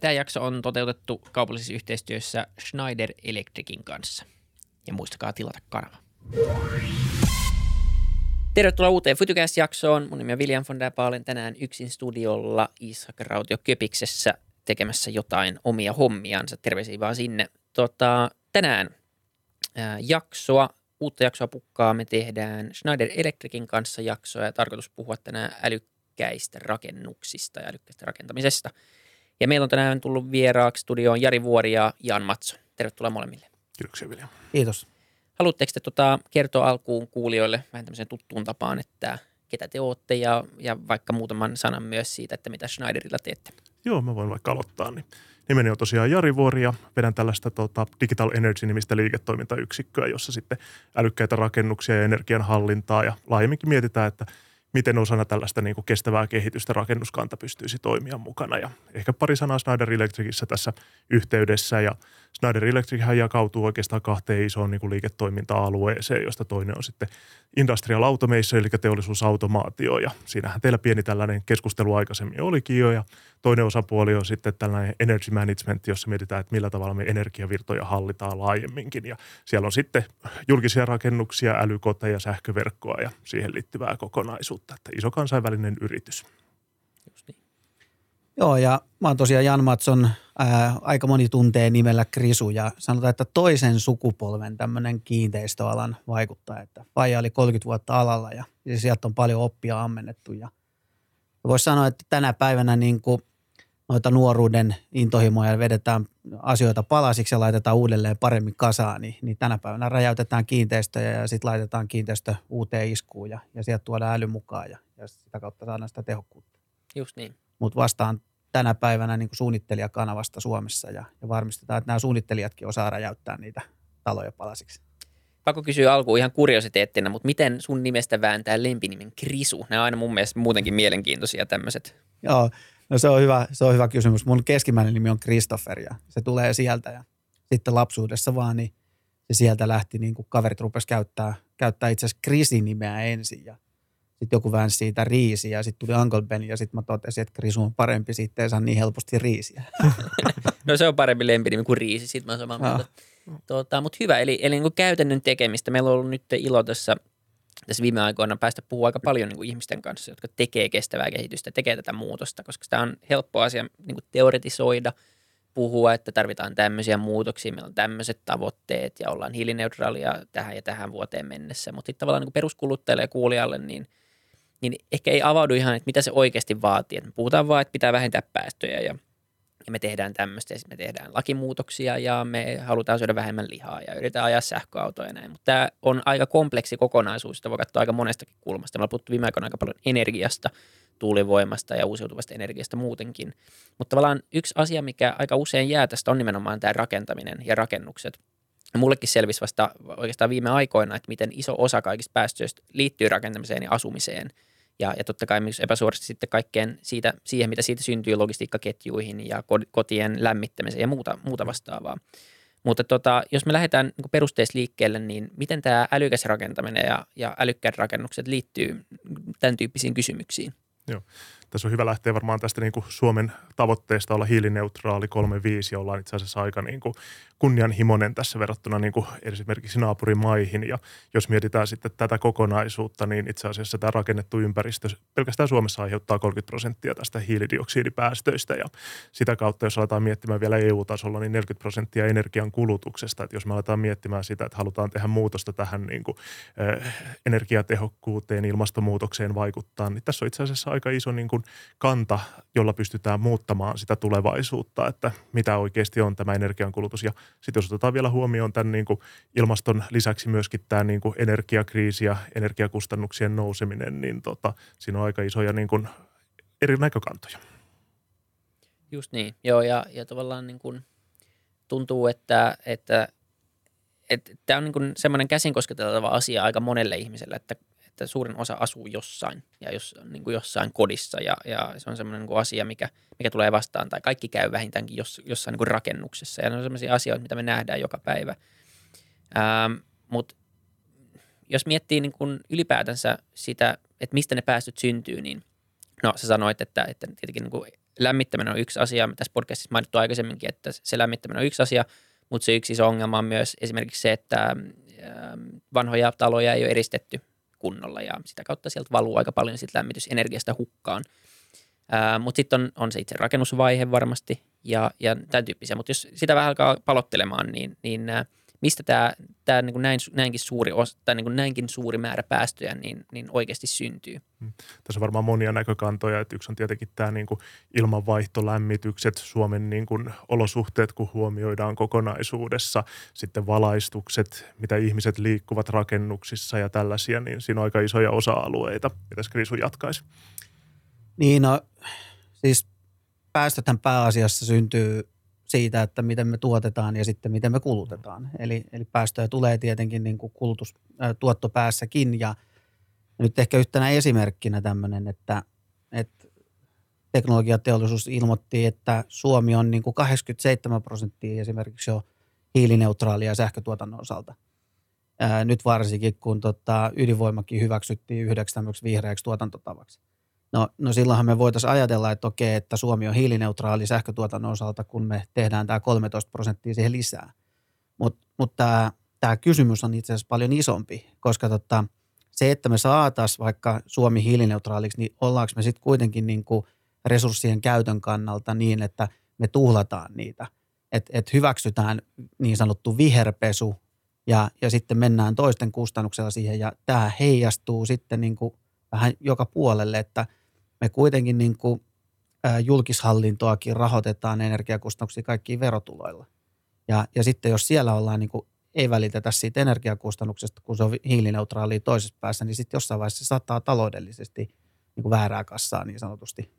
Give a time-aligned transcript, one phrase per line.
[0.00, 4.24] Tämä jakso on toteutettu kaupallisessa yhteistyössä Schneider Electricin kanssa.
[4.86, 5.96] Ja muistakaa tilata kanava.
[8.54, 10.06] Tervetuloa uuteen Futucast-jaksoon.
[10.10, 11.24] Mun nimi on William von der Baalen.
[11.24, 16.56] Tänään yksin studiolla Isak Rautio Köpiksessä tekemässä jotain omia hommiansa.
[16.56, 17.46] Terveisiä vaan sinne.
[17.72, 18.88] Tota, tänään
[19.74, 20.68] ää, jaksoa,
[21.00, 21.94] uutta jaksoa pukkaa.
[21.94, 28.70] Me tehdään Schneider Electricin kanssa jaksoa ja tarkoitus puhua tänään älykkäistä rakennuksista ja älykkäistä rakentamisesta.
[29.40, 32.56] Ja meillä on tänään tullut vieraaksi studioon Jari Vuori ja Jan Matso.
[32.76, 33.46] Tervetuloa molemmille.
[33.78, 34.28] Kiitoksia William.
[34.52, 34.86] Kiitos.
[35.38, 39.18] Haluatteko te tota, kertoa alkuun kuulijoille vähän tämmöisen tuttuun tapaan, että
[39.48, 43.50] ketä te olette ja, ja vaikka muutaman sanan myös siitä, että mitä Schneiderilla teette?
[43.84, 44.90] Joo, mä voin vaikka aloittaa.
[44.90, 45.04] Niin
[45.48, 50.58] nimeni on tosiaan Jari Vuori ja vedän tällaista tota, Digital Energy-nimistä liiketoimintayksikköä, jossa sitten
[50.96, 54.26] älykkäitä rakennuksia ja energianhallintaa ja laajemminkin mietitään, että
[54.76, 58.58] miten osana tällaista niin kuin kestävää kehitystä rakennuskanta pystyisi toimia mukana.
[58.58, 60.72] Ja ehkä pari sanaa Schneider Electricissa tässä
[61.10, 61.96] yhteydessä ja–
[62.36, 67.08] Schneider Electric jakautuu oikeastaan kahteen isoon niin kuin liiketoiminta-alueeseen, josta toinen on sitten
[67.56, 69.98] Industrial Automation, eli teollisuusautomaatio.
[69.98, 72.90] Ja siinähän teillä pieni tällainen keskustelu aikaisemmin olikin jo.
[72.90, 73.04] Ja
[73.42, 78.38] toinen osapuoli on sitten tällainen energy management, jossa mietitään, että millä tavalla me energiavirtoja hallitaan
[78.38, 79.04] laajemminkin.
[79.04, 80.04] Ja siellä on sitten
[80.48, 84.74] julkisia rakennuksia, älykoteja, sähköverkkoa ja siihen liittyvää kokonaisuutta.
[84.74, 86.26] Että iso kansainvälinen yritys.
[88.36, 93.10] Joo, ja mä oon tosiaan Jan Matson, ää, aika moni tuntee nimellä Krisu, ja sanotaan,
[93.10, 99.08] että toisen sukupolven tämmöinen kiinteistöalan vaikuttaa, että Faija oli 30 vuotta alalla, ja, ja sieltä
[99.08, 100.50] on paljon oppia ammennettu, ja
[101.44, 103.22] voisi sanoa, että tänä päivänä niin kuin
[103.88, 106.06] noita nuoruuden intohimoja vedetään
[106.42, 111.50] asioita palasiksi ja laitetaan uudelleen paremmin kasaan, niin, niin tänä päivänä räjäytetään kiinteistöjä ja sitten
[111.50, 115.88] laitetaan kiinteistö uuteen iskuun ja, ja sieltä tuodaan äly mukaan ja, ja sitä kautta saadaan
[115.88, 116.58] sitä tehokkuutta.
[116.94, 118.20] Just niin mutta vastaan
[118.56, 123.60] tänä päivänä niin kuin suunnittelijakanavasta Suomessa ja, ja varmistetaan, että nämä suunnittelijatkin osaa räjäyttää niitä
[124.04, 124.80] taloja palasiksi.
[125.44, 129.66] Pakko kysyä alkuun ihan kuriositeettina, mutta miten sun nimestä vääntää lempinimen Krisu?
[129.70, 131.96] Nämä on aina mun mielestä muutenkin mielenkiintoisia tämmöiset.
[132.22, 132.50] Joo,
[132.88, 134.26] no se on hyvä, se on hyvä kysymys.
[134.26, 137.04] Mun keskimmäinen nimi on Christopher ja se tulee sieltä ja
[137.46, 138.74] sitten lapsuudessa vaan, niin
[139.32, 143.56] se sieltä lähti, niin kuin kaverit rupesi käyttää, käyttää itse asiassa Krisin nimeä ensin ja
[144.18, 147.32] sitten joku väänsi siitä riisiä ja sitten tuli Uncle Ben ja sitten mä totesin, että
[147.34, 149.62] Krisu on parempi, sitten ei saa niin helposti riisiä.
[150.66, 152.84] no se on parempi lempinimi kuin riisi, sitten mä oon samaa mieltä.
[153.46, 155.70] Tuota, Mutta hyvä, eli, eli niin käytännön tekemistä.
[155.70, 156.96] Meillä on ollut nyt ilo tässä,
[157.66, 161.50] tässä viime aikoina päästä puhua aika paljon niin kuin ihmisten kanssa, jotka tekee kestävää kehitystä,
[161.50, 164.92] tekee tätä muutosta, koska tämä on helppo asia niin kuin teoretisoida,
[165.54, 170.92] puhua, että tarvitaan tämmöisiä muutoksia, meillä on tämmöiset tavoitteet ja ollaan hiilineutraalia tähän ja tähän
[170.92, 171.72] vuoteen mennessä.
[171.72, 173.86] Mutta sitten tavallaan niin peruskuluttajalle ja kuulijalle, niin–
[174.60, 176.98] niin ehkä ei avaudu ihan, että mitä se oikeasti vaatii.
[176.98, 178.94] Että me puhutaan vaan, että pitää vähentää päästöjä ja,
[179.66, 183.80] ja me tehdään tämmöistä ja sitten me tehdään lakimuutoksia ja me halutaan syödä vähemmän lihaa
[183.80, 185.30] ja yritetään ajaa sähköautoja ja näin.
[185.30, 188.78] Mutta tämä on aika kompleksi kokonaisuus, sitä voi katsoa aika monestakin kulmasta.
[188.78, 190.50] Me ollaan puhuttu viime aikoina aika paljon energiasta,
[190.98, 193.34] tuulivoimasta ja uusiutuvasta energiasta muutenkin.
[193.78, 198.18] Mutta tavallaan yksi asia, mikä aika usein jää tästä on nimenomaan tämä rakentaminen ja rakennukset.
[198.76, 203.70] Mullekin selvisi vasta oikeastaan viime aikoina, että miten iso osa kaikista päästöistä liittyy rakentamiseen ja
[203.70, 204.30] asumiseen–
[204.78, 209.42] ja, ja totta kai myös epäsuorasti sitten kaikkeen siitä, siihen, mitä siitä syntyy logistiikkaketjuihin ja
[209.70, 211.96] kotien lämmittämiseen ja muuta, muuta vastaavaa.
[212.62, 217.36] Mutta tota, jos me lähdetään niin perusteista liikkeelle, niin miten tämä älykäs rakentaminen ja, ja
[217.38, 218.84] älykkäät rakennukset liittyy
[219.40, 220.54] tämän tyyppisiin kysymyksiin?
[220.88, 221.02] Joo
[221.50, 226.00] tässä on hyvä lähteä varmaan tästä niin kuin Suomen tavoitteesta olla hiilineutraali 35, jolla on
[226.00, 226.94] itse asiassa aika niin kuin
[227.38, 230.68] kunnianhimoinen tässä verrattuna niin kuin esimerkiksi naapurimaihin.
[230.68, 230.78] Ja
[231.14, 236.50] jos mietitään sitten tätä kokonaisuutta, niin itse asiassa tämä rakennettu ympäristö pelkästään Suomessa aiheuttaa 30
[236.50, 238.54] prosenttia tästä hiilidioksidipäästöistä.
[238.54, 238.64] Ja
[239.12, 243.24] sitä kautta, jos aletaan miettimään vielä EU-tasolla, niin 40 prosenttia energian kulutuksesta.
[243.24, 246.16] Että jos me aletaan miettimään sitä, että halutaan tehdä muutosta tähän niin kuin,
[246.60, 246.94] äh,
[247.26, 251.35] energiatehokkuuteen, ilmastonmuutokseen vaikuttaa, niin tässä on itse asiassa aika iso niin kuin
[251.78, 252.18] kanta,
[252.54, 257.02] jolla pystytään muuttamaan sitä tulevaisuutta, että mitä oikeasti on tämä energiankulutus.
[257.02, 259.00] Ja sitten jos otetaan vielä huomioon tämän niin kuin
[259.36, 265.22] ilmaston lisäksi myöskin tämä niin kuin energiakriisi ja energiakustannuksien nouseminen, niin tota, siinä on aika
[265.22, 265.88] isoja niin kuin
[266.62, 267.38] eri näkökantoja.
[268.90, 270.84] Just niin, joo ja, ja tavallaan niin kuin
[271.68, 273.08] tuntuu, että, että
[274.10, 277.56] että tämä on niin semmoinen käsin kosketeltava asia aika monelle ihmiselle, että
[277.96, 281.96] että suurin osa asuu jossain ja jos, niin kuin jossain kodissa ja, ja se on
[281.96, 282.88] semmoinen niin asia, mikä,
[283.18, 286.62] mikä tulee vastaan tai kaikki käy vähintäänkin jos, jossain niin kuin rakennuksessa ja ne on
[286.62, 288.34] semmoisia asioita, mitä me nähdään joka päivä.
[289.36, 289.72] Ähm,
[290.08, 290.34] Mutta
[291.48, 295.42] jos miettii niin kuin ylipäätänsä sitä, että mistä ne päästöt syntyy, niin
[296.02, 299.08] no sä sanoit, että, että tietenkin niin kuin lämmittäminen on yksi asia.
[299.16, 301.84] Tässä podcastissa mainittu aikaisemminkin, että se lämmittäminen on yksi asia,
[302.30, 304.56] mutta se yksi iso ongelma on myös esimerkiksi se, että
[305.74, 307.20] vanhoja taloja ei ole eristetty
[307.58, 311.04] kunnolla ja sitä kautta sieltä valuu aika paljon sit lämmitysenergiasta hukkaan.
[312.20, 315.76] Mutta sitten on, on se itse rakennusvaihe varmasti ja, ja tämän tyyppisiä.
[315.76, 318.06] Mutta jos sitä vähän alkaa palottelemaan, niin, niin–
[318.66, 319.12] mistä tämä,
[319.44, 323.04] tämä niin kuin näin, näinkin, suuri os, tai niin kuin näinkin suuri määrä päästöjä niin,
[323.12, 324.16] niin oikeasti syntyy.
[324.40, 324.52] Hmm.
[324.84, 326.20] Tässä on varmaan monia näkökantoja.
[326.20, 327.40] Että yksi on tietenkin tämä niin kuin
[327.76, 332.84] ilmanvaihtolämmitykset, Suomen niin kuin olosuhteet, kun huomioidaan kokonaisuudessa.
[333.14, 338.90] Sitten valaistukset, mitä ihmiset liikkuvat rakennuksissa ja tällaisia, niin siinä on aika isoja osa-alueita.
[339.10, 340.04] Mitäs Krisu jatkaisi?
[341.16, 341.60] Niin, no
[342.32, 342.66] siis
[343.32, 345.08] päästöthän pääasiassa syntyy
[345.46, 348.30] siitä, että miten me tuotetaan ja sitten miten me kulutetaan.
[348.38, 352.34] Eli, eli päästöjä tulee tietenkin niin kuin kulutus, äh, tuottopäässäkin ja
[353.18, 355.42] nyt ehkä yhtenä esimerkkinä tämmöinen, että,
[355.92, 356.26] että
[357.12, 362.02] teknologiateollisuus ilmoitti, että Suomi on niin kuin 87 prosenttia esimerkiksi jo
[362.54, 364.34] hiilineutraalia sähkötuotannon osalta.
[365.20, 370.00] Ää, nyt varsinkin, kun tota, ydinvoimakin hyväksyttiin yhdeksi vihreäksi tuotantotavaksi.
[370.56, 375.02] No, no silloinhan me voitaisiin ajatella, että okei, että Suomi on hiilineutraali sähkötuotannon osalta, kun
[375.02, 377.32] me tehdään tämä 13 prosenttia siihen lisää.
[377.98, 381.84] Mutta mut tämä, tämä kysymys on itse asiassa paljon isompi, koska tota,
[382.30, 386.66] se, että me saataisiin vaikka Suomi hiilineutraaliksi, niin ollaanko me sitten kuitenkin niin kuin
[387.04, 390.46] resurssien käytön kannalta niin, että me tuhlataan niitä.
[390.92, 392.02] Että et hyväksytään
[392.38, 393.74] niin sanottu viherpesu
[394.26, 398.54] ja, ja sitten mennään toisten kustannuksella siihen ja tämä heijastuu sitten niin kuin
[398.92, 400.26] vähän joka puolelle, että
[400.80, 401.82] me kuitenkin niin kuin,
[402.64, 406.26] julkishallintoakin rahoitetaan energiakustannuksia kaikkiin verotuloilla.
[406.88, 410.92] Ja, ja sitten jos siellä ollaan niin kuin, ei välitetä siitä energiakustannuksesta, kun se on
[411.08, 414.54] hiilineutraalia toisessa päässä, niin sitten jossain vaiheessa se saattaa taloudellisesti
[414.96, 416.52] niin kuin väärää kassaa niin sanotusti.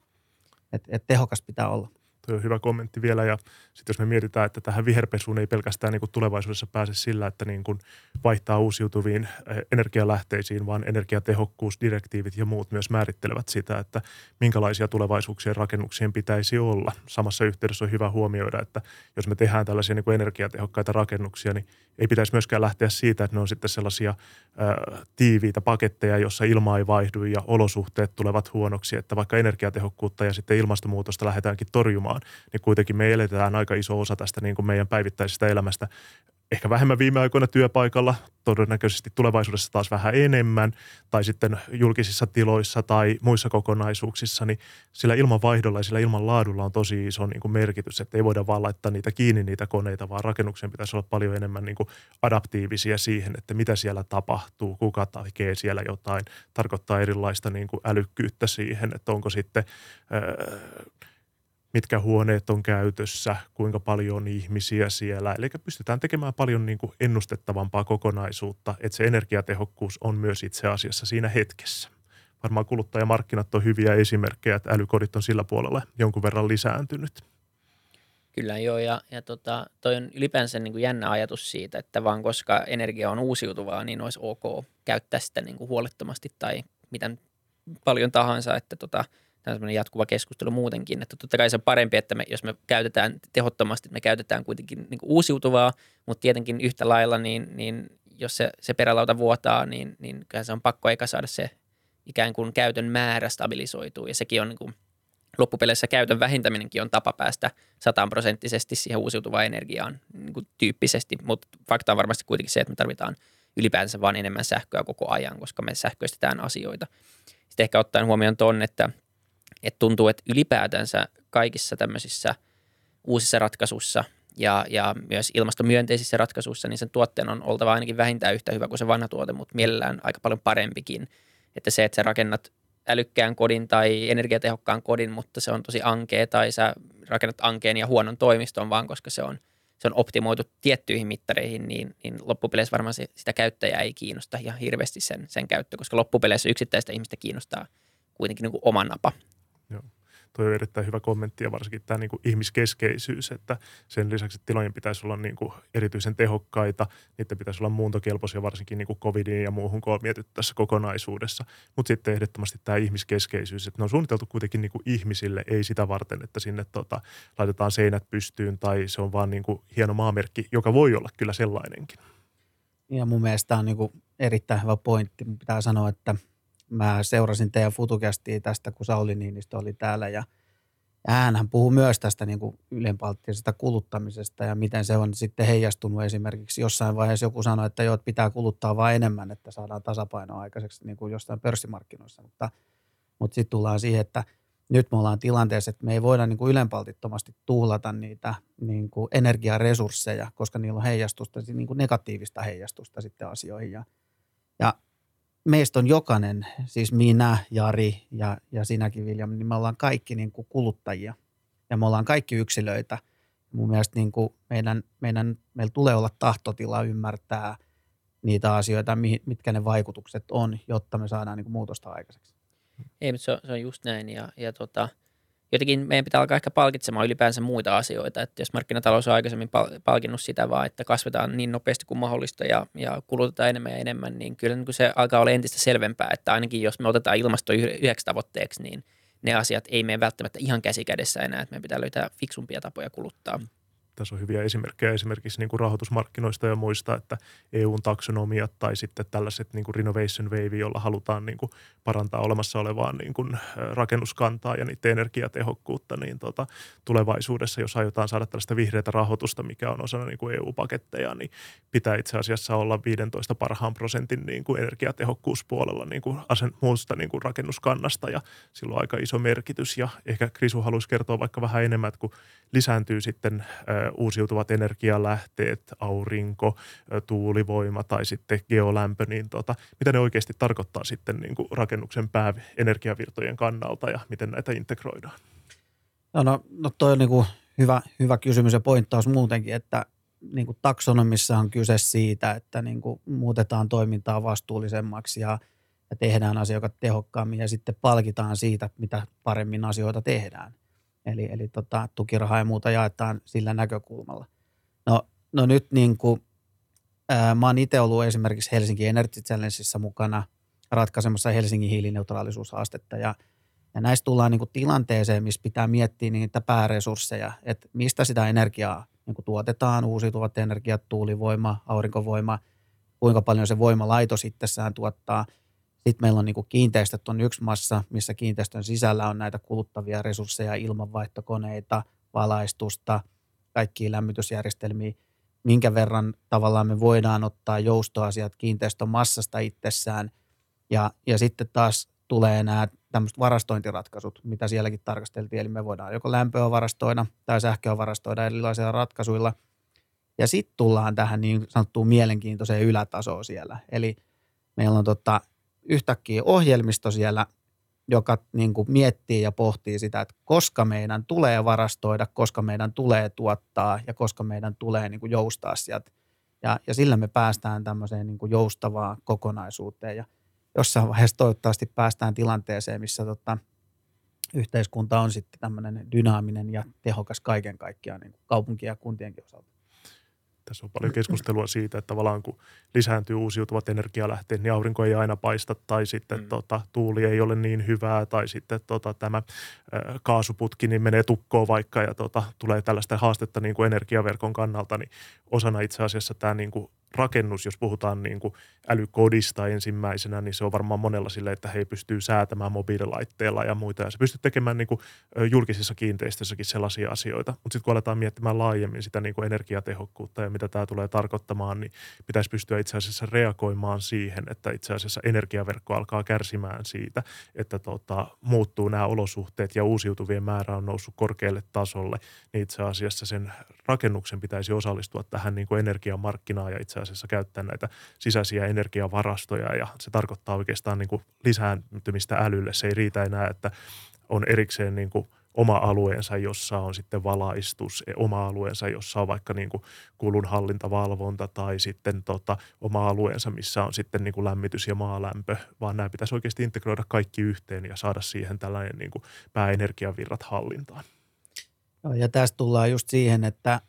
[0.73, 1.89] että et tehokas pitää olla.
[2.25, 3.37] Tuo on hyvä kommentti vielä ja
[3.73, 7.45] sitten jos me mietitään, että tähän viherpesuun ei pelkästään niin kuin tulevaisuudessa pääse sillä, että
[7.45, 7.79] niin kuin
[8.23, 14.01] vaihtaa uusiutuviin eh, energialähteisiin, vaan energiatehokkuusdirektiivit ja muut myös määrittelevät sitä, että
[14.39, 16.91] minkälaisia tulevaisuuksien rakennuksien pitäisi olla.
[17.07, 18.81] Samassa yhteydessä on hyvä huomioida, että
[19.15, 21.65] jos me tehdään tällaisia niin kuin energiatehokkaita rakennuksia, niin
[21.97, 24.15] ei pitäisi myöskään lähteä siitä, että ne on sitten sellaisia
[24.57, 24.75] ää,
[25.15, 30.57] tiiviitä paketteja, jossa ilma ei vaihdu ja olosuhteet tulevat huonoksi, että vaikka energiatehokkuutta ja sitten
[30.57, 32.06] ilmastonmuutosta lähdetäänkin torjumaan,
[32.53, 35.87] niin kuitenkin me eletään aika iso osa tästä niin kuin meidän päivittäisestä elämästä.
[36.51, 40.71] Ehkä vähemmän viime aikoina työpaikalla, todennäköisesti tulevaisuudessa taas vähän enemmän,
[41.09, 44.59] tai sitten julkisissa tiloissa tai muissa kokonaisuuksissa, niin
[44.93, 48.63] sillä ilmanvaihdolla ja sillä ilmanlaadulla on tosi iso niin kuin merkitys, että ei voida vaan
[48.63, 51.89] laittaa niitä kiinni niitä koneita, vaan rakennuksen pitäisi olla paljon enemmän niin kuin
[52.21, 58.47] adaptiivisia siihen, että mitä siellä tapahtuu, kuka tekee siellä jotain, tarkoittaa erilaista niin kuin älykkyyttä
[58.47, 59.63] siihen, että onko sitten
[60.13, 60.57] öö,
[61.77, 65.35] mitkä huoneet on käytössä, kuinka paljon on ihmisiä siellä.
[65.37, 71.05] Eli pystytään tekemään paljon niin kuin ennustettavampaa kokonaisuutta, että se energiatehokkuus on myös itse asiassa
[71.05, 71.89] siinä hetkessä.
[72.43, 77.23] Varmaan kuluttajamarkkinat on hyviä esimerkkejä, että älykodit on sillä puolella jonkun verran lisääntynyt.
[78.31, 82.23] Kyllä joo, ja, ja tota, toi on ylipäänsä niin kuin jännä ajatus siitä, että vaan
[82.23, 87.19] koska energia on uusiutuvaa, niin olisi ok käyttää sitä niin kuin huolettomasti tai miten
[87.85, 89.03] paljon tahansa, että tota–
[89.53, 92.55] tämä on jatkuva keskustelu muutenkin, että totta kai se on parempi, että me, jos me
[92.67, 95.73] käytetään tehottomasti, me käytetään kuitenkin niin uusiutuvaa,
[96.05, 97.85] mutta tietenkin yhtä lailla, niin, niin
[98.17, 101.49] jos se, se perälauta vuotaa, niin, niin kyllä se on pakko eikä saada se
[102.05, 104.73] ikään kuin käytön määrä stabilisoituu ja sekin on niin kuin,
[105.37, 111.91] loppupeleissä käytön vähintäminenkin on tapa päästä sataanprosenttisesti siihen uusiutuvaan energiaan niin kuin tyyppisesti, mutta fakta
[111.91, 113.15] on varmasti kuitenkin se, että me tarvitaan
[113.57, 116.87] ylipäänsä vain enemmän sähköä koko ajan, koska me sähköistetään asioita.
[117.25, 118.89] Sitten ehkä ottaen huomioon ton, että
[119.67, 122.35] että tuntuu, että ylipäätänsä kaikissa tämmöisissä
[123.07, 124.03] uusissa ratkaisuissa
[124.37, 128.77] ja, ja myös ilmastomyönteisissä ratkaisuissa, niin sen tuotteen on oltava ainakin vähintään yhtä hyvä kuin
[128.77, 131.07] se vanha tuote, mutta mielellään aika paljon parempikin.
[131.55, 132.51] Että se, että sä rakennat
[132.87, 136.73] älykkään kodin tai energiatehokkaan kodin, mutta se on tosi ankea tai sä
[137.07, 139.39] rakennat ankeen ja huonon toimiston vaan, koska se on,
[139.79, 144.59] se on optimoitu tiettyihin mittareihin, niin, niin loppupeleissä varmaan se, sitä käyttäjää ei kiinnosta ihan
[144.59, 147.67] hirveästi sen, sen käyttö, koska loppupeleissä yksittäistä ihmistä kiinnostaa
[148.13, 149.11] kuitenkin niin kuin oma napa
[149.69, 149.81] Joo.
[150.37, 153.57] Tuo on erittäin hyvä kommentti ja varsinkin tämä niin kuin ihmiskeskeisyys, että
[153.87, 158.77] sen lisäksi että tilojen pitäisi olla niin kuin erityisen tehokkaita, niiden pitäisi olla muuntokelpoisia varsinkin
[158.77, 161.45] niin kuin ja muuhun, kun on mietitty tässä kokonaisuudessa.
[161.75, 165.87] Mutta sitten ehdottomasti tämä ihmiskeskeisyys, että ne on suunniteltu kuitenkin niin kuin ihmisille, ei sitä
[165.87, 167.01] varten, että sinne tota,
[167.37, 171.33] laitetaan seinät pystyyn tai se on vaan niin kuin hieno maamerkki, joka voi olla kyllä
[171.33, 171.97] sellainenkin.
[172.89, 175.25] Ja mun mielestä tämä on niin kuin erittäin hyvä pointti.
[175.39, 176.15] Pitää sanoa, että–
[176.69, 180.23] mä seurasin teidän futukästiä tästä, kun Sauli Niinistö oli täällä ja
[181.07, 182.39] hänhän puhuu myös tästä niin
[182.71, 187.97] ylenpalttisesta kuluttamisesta ja miten se on sitten heijastunut esimerkiksi jossain vaiheessa joku sanoi, että joo,
[187.97, 192.21] pitää kuluttaa vain enemmän, että saadaan tasapainoa aikaiseksi niin kuin jostain pörssimarkkinoissa.
[192.21, 192.49] Mutta,
[193.19, 194.23] mutta sitten tullaan siihen, että
[194.69, 199.07] nyt me ollaan tilanteessa, että me ei voida niin kuin ylenpaltittomasti tuhlata niitä niin kuin
[199.11, 203.71] energiaresursseja, koska niillä on heijastusta, niin kuin negatiivista heijastusta sitten asioihin.
[203.71, 203.83] Ja,
[204.59, 204.73] ja
[205.47, 210.31] meistä on jokainen, siis minä, Jari ja, ja sinäkin William, niin me ollaan kaikki niin
[210.31, 211.13] kuin kuluttajia
[211.69, 212.97] ja me ollaan kaikki yksilöitä.
[213.51, 217.55] Mun mielestä niin kuin meidän, meidän, meillä tulee olla tahtotila ymmärtää
[218.21, 222.35] niitä asioita, mitkä ne vaikutukset on, jotta me saadaan niin kuin muutosta aikaiseksi.
[223.01, 224.89] Ei, mutta se on, se on just näin ja, ja tota,
[225.51, 229.49] jotenkin meidän pitää alkaa ehkä palkitsemaan ylipäänsä muita asioita, että jos markkinatalous on aikaisemmin
[229.83, 234.19] palkinnut sitä vaan, että kasvetaan niin nopeasti kuin mahdollista ja, ja kulutetaan enemmän ja enemmän,
[234.19, 238.05] niin kyllä niin se alkaa olla entistä selvempää, että ainakin jos me otetaan ilmasto yhdeksi
[238.05, 238.83] tavoitteeksi, niin
[239.21, 243.39] ne asiat ei mene välttämättä ihan käsikädessä enää, että meidän pitää löytää fiksumpia tapoja kuluttaa
[243.97, 247.17] tässä on hyviä esimerkkejä esimerkiksi niin kuin rahoitusmarkkinoista ja muista, että
[247.53, 251.49] EUn taksonomiat tai sitten tällaiset niin kuin renovation wave, jolla halutaan niin kuin
[251.83, 256.47] parantaa olemassa olevaa niin kuin rakennuskantaa ja niiden energiatehokkuutta, niin tota,
[256.85, 261.31] tulevaisuudessa, jos aiotaan saada tällaista vihreätä rahoitusta, mikä on osana niin kuin EU-paketteja, niin
[261.71, 267.09] pitää itse asiassa olla 15 parhaan prosentin niin kuin energiatehokkuuspuolella niin kuin asen, muusta niin
[267.09, 268.21] kuin rakennuskannasta ja
[268.53, 269.77] sillä on aika iso merkitys.
[269.77, 272.11] Ja ehkä Krisu haluaisi kertoa vaikka vähän enemmän, että kun
[272.53, 273.45] lisääntyy sitten
[273.97, 276.57] uusiutuvat energialähteet, aurinko,
[277.07, 283.35] tuulivoima tai sitten geolämpö, niin tota, mitä ne oikeasti tarkoittaa sitten niin kuin rakennuksen pääenergiavirtojen
[283.35, 285.19] kannalta ja miten näitä integroidaan?
[286.13, 287.25] No, no, no toi on niin kuin
[287.57, 289.85] hyvä, hyvä kysymys ja pointtaus muutenkin, että
[290.31, 295.39] niin kuin taksonomissa on kyse siitä, että niin kuin muutetaan toimintaa vastuullisemmaksi ja,
[295.89, 300.53] ja tehdään asioita tehokkaammin ja sitten palkitaan siitä, mitä paremmin asioita tehdään–
[301.07, 304.25] Eli, eli tota, tukirahaa ja muuta jaetaan sillä näkökulmalla.
[304.85, 306.23] No, no nyt niin kuin,
[307.09, 310.23] ää, mä oon itse ollut esimerkiksi Helsingin Energy Challengeissa mukana
[310.71, 313.15] ratkaisemassa Helsingin hiilineutraalisuushaastetta ja,
[313.73, 318.85] ja näistä tullaan niin kuin tilanteeseen, missä pitää miettiä niitä pääresursseja, että mistä sitä energiaa
[319.05, 322.39] niin kuin tuotetaan, uusiutuvat energiat, tuulivoima, aurinkovoima,
[322.99, 325.25] kuinka paljon se voimalaitos itsessään tuottaa–
[325.89, 330.01] sitten meillä on niin kuin kiinteistöt on yksi massa, missä kiinteistön sisällä on näitä kuluttavia
[330.01, 332.99] resursseja, ilmanvaihtokoneita, valaistusta,
[333.53, 334.93] kaikkia lämmitysjärjestelmiä,
[335.43, 340.11] minkä verran tavallaan me voidaan ottaa joustoasiat kiinteistön massasta itsessään.
[340.69, 345.39] Ja, ja sitten taas tulee nämä tämmöiset varastointiratkaisut, mitä sielläkin tarkasteltiin.
[345.39, 349.33] Eli me voidaan joko lämpöä varastoida tai sähköä varastoida erilaisilla ratkaisuilla.
[350.17, 353.59] Ja sitten tullaan tähän niin sanottuun mielenkiintoiseen ylätasoon siellä.
[353.71, 353.95] Eli
[354.55, 355.21] meillä on tota,
[355.69, 357.25] yhtäkkiä ohjelmisto siellä,
[357.87, 363.09] joka niin kuin miettii ja pohtii sitä, että koska meidän tulee varastoida, koska meidän tulee
[363.09, 365.91] tuottaa ja koska meidän tulee niin kuin joustaa sieltä.
[366.43, 370.05] Ja, ja sillä me päästään tämmöiseen niin kuin joustavaan kokonaisuuteen ja
[370.57, 373.37] jossain vaiheessa toivottavasti päästään tilanteeseen, missä tota,
[374.33, 379.56] yhteiskunta on sitten tämmöinen dynaaminen ja tehokas kaiken kaikkiaan niin kuin kaupunkien ja kuntienkin osalta.
[380.47, 382.37] Tässä on paljon keskustelua siitä, että tavallaan kun
[382.75, 386.27] lisääntyy uusiutuvat energialähteet, niin aurinko ei aina paista tai sitten mm.
[386.27, 389.23] tota, tuuli ei ole niin hyvää tai sitten tota, tämä ä,
[390.03, 394.89] kaasuputki niin menee tukkoon vaikka ja tota, tulee tällaista haastetta niin kuin energiaverkon kannalta, niin
[395.31, 398.33] osana itse asiassa tämä niin kuin rakennus, jos puhutaan niin kuin
[398.67, 403.83] älykodista ensimmäisenä, niin se on varmaan monella sille, että he pystyy säätämään mobiililaitteella ja muita.
[403.83, 404.79] Ja se pystyy tekemään niin kuin
[405.31, 407.31] julkisissa kiinteistöissäkin sellaisia asioita.
[407.31, 411.59] Mutta sitten kun aletaan miettimään laajemmin sitä niin kuin energiatehokkuutta ja mitä tämä tulee tarkoittamaan,
[411.59, 411.71] niin
[412.07, 417.03] pitäisi pystyä itse asiassa reagoimaan siihen, että itse asiassa energiaverkko alkaa kärsimään siitä,
[417.35, 421.97] että tota, muuttuu nämä olosuhteet ja uusiutuvien määrä on noussut korkealle tasolle,
[422.33, 423.31] niin itse asiassa sen
[423.65, 427.69] rakennuksen pitäisi osallistua tähän niin kuin energiamarkkinaan ja itse asiassa käyttää näitä
[427.99, 432.53] sisäisiä energiavarastoja ja se tarkoittaa oikeastaan niin kuin lisääntymistä älylle.
[432.53, 433.51] Se ei riitä enää, että
[434.09, 435.07] on erikseen niin kuin
[435.37, 439.63] oma alueensa, jossa on sitten valaistus, e, oma alueensa, jossa on vaikka niin kuin
[439.97, 445.77] kulunhallintavalvonta tai sitten tota, oma alueensa, missä on sitten niin kuin lämmitys ja maalämpö, vaan
[445.77, 449.01] nämä pitäisi oikeasti integroida kaikki yhteen ja saada siihen tällainen niin kuin
[449.33, 450.83] pääenergiavirrat hallintaan.
[451.95, 453.61] Ja tästä tullaan just siihen, että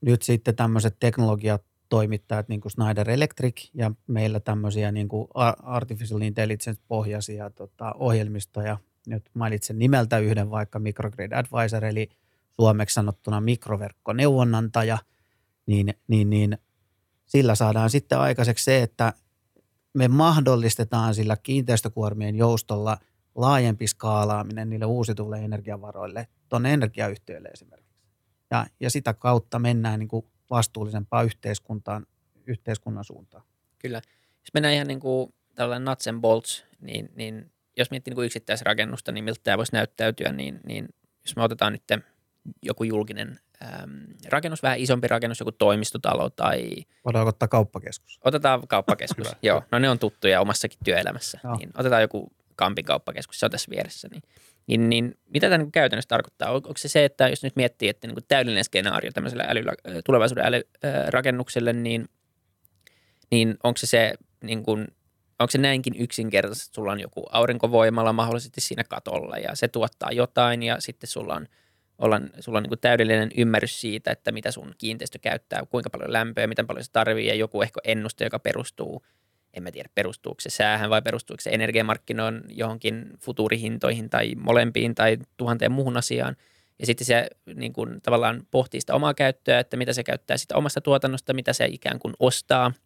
[0.00, 5.28] nyt sitten tämmöiset teknologiat toimittajat niin kuin Schneider Electric ja meillä tämmöisiä niin kuin
[5.62, 8.78] artificial intelligence-pohjaisia tota, ohjelmistoja.
[9.06, 12.08] Nyt mainitsen nimeltä yhden vaikka Microgrid Advisor, eli
[12.60, 14.98] suomeksi sanottuna mikroverkkoneuvonantaja,
[15.66, 16.58] niin, niin, niin
[17.26, 19.12] sillä saadaan sitten aikaiseksi se, että
[19.94, 22.98] me mahdollistetaan sillä kiinteistökuormien joustolla
[23.34, 27.88] laajempi skaalaaminen niille uusiutuville energiavaroille tuonne energiayhtiöille esimerkiksi.
[28.50, 32.06] Ja, ja sitä kautta mennään niin kuin vastuullisempaan yhteiskuntaan,
[32.46, 33.42] yhteiskunnan suuntaan.
[33.78, 34.00] Kyllä.
[34.40, 38.26] Jos mennään ihan niin kuin tällainen nuts and bolts, niin, niin jos miettii niin kuin
[38.26, 40.88] yksittäisrakennusta, niin miltä tämä voisi näyttäytyä, niin, niin
[41.24, 41.82] jos me otetaan nyt
[42.62, 43.90] joku julkinen äm,
[44.28, 46.70] rakennus, vähän isompi rakennus, joku toimistotalo tai...
[47.04, 48.20] Voidaan ottaa kauppakeskus.
[48.24, 49.62] Otetaan kauppakeskus, joo.
[49.72, 51.40] No ne on tuttuja omassakin työelämässä.
[51.58, 54.08] Niin otetaan joku Kampin kauppakeskus, se on tässä vieressä.
[54.08, 54.22] Niin,
[54.68, 56.52] niin, niin mitä tämä niin käytännössä tarkoittaa?
[56.52, 59.72] Onko se se, että jos nyt miettii, että niin täydellinen skenaario tämmöiselle älyllä,
[60.04, 62.08] tulevaisuuden älyrakennukselle, niin,
[63.30, 64.88] niin onko se se niin kuin,
[65.38, 70.12] onko se näinkin yksinkertaisesti, että sulla on joku aurinkovoimala mahdollisesti siinä katolla ja se tuottaa
[70.12, 71.46] jotain ja sitten sulla on,
[71.98, 76.46] olla, sulla on niin täydellinen ymmärrys siitä, että mitä sun kiinteistö käyttää, kuinka paljon lämpöä,
[76.46, 79.02] miten paljon se tarvii ja joku ehkä ennuste, joka perustuu,
[79.58, 85.16] en mä tiedä perustuuko se säähän vai perustuuko se energiamarkkinoon johonkin futuurihintoihin tai molempiin tai
[85.36, 86.36] tuhanteen muuhun asiaan.
[86.78, 90.56] Ja sitten se niin kuin, tavallaan pohtii sitä omaa käyttöä, että mitä se käyttää sitä
[90.56, 92.72] omasta tuotannosta, mitä se ikään kuin ostaa–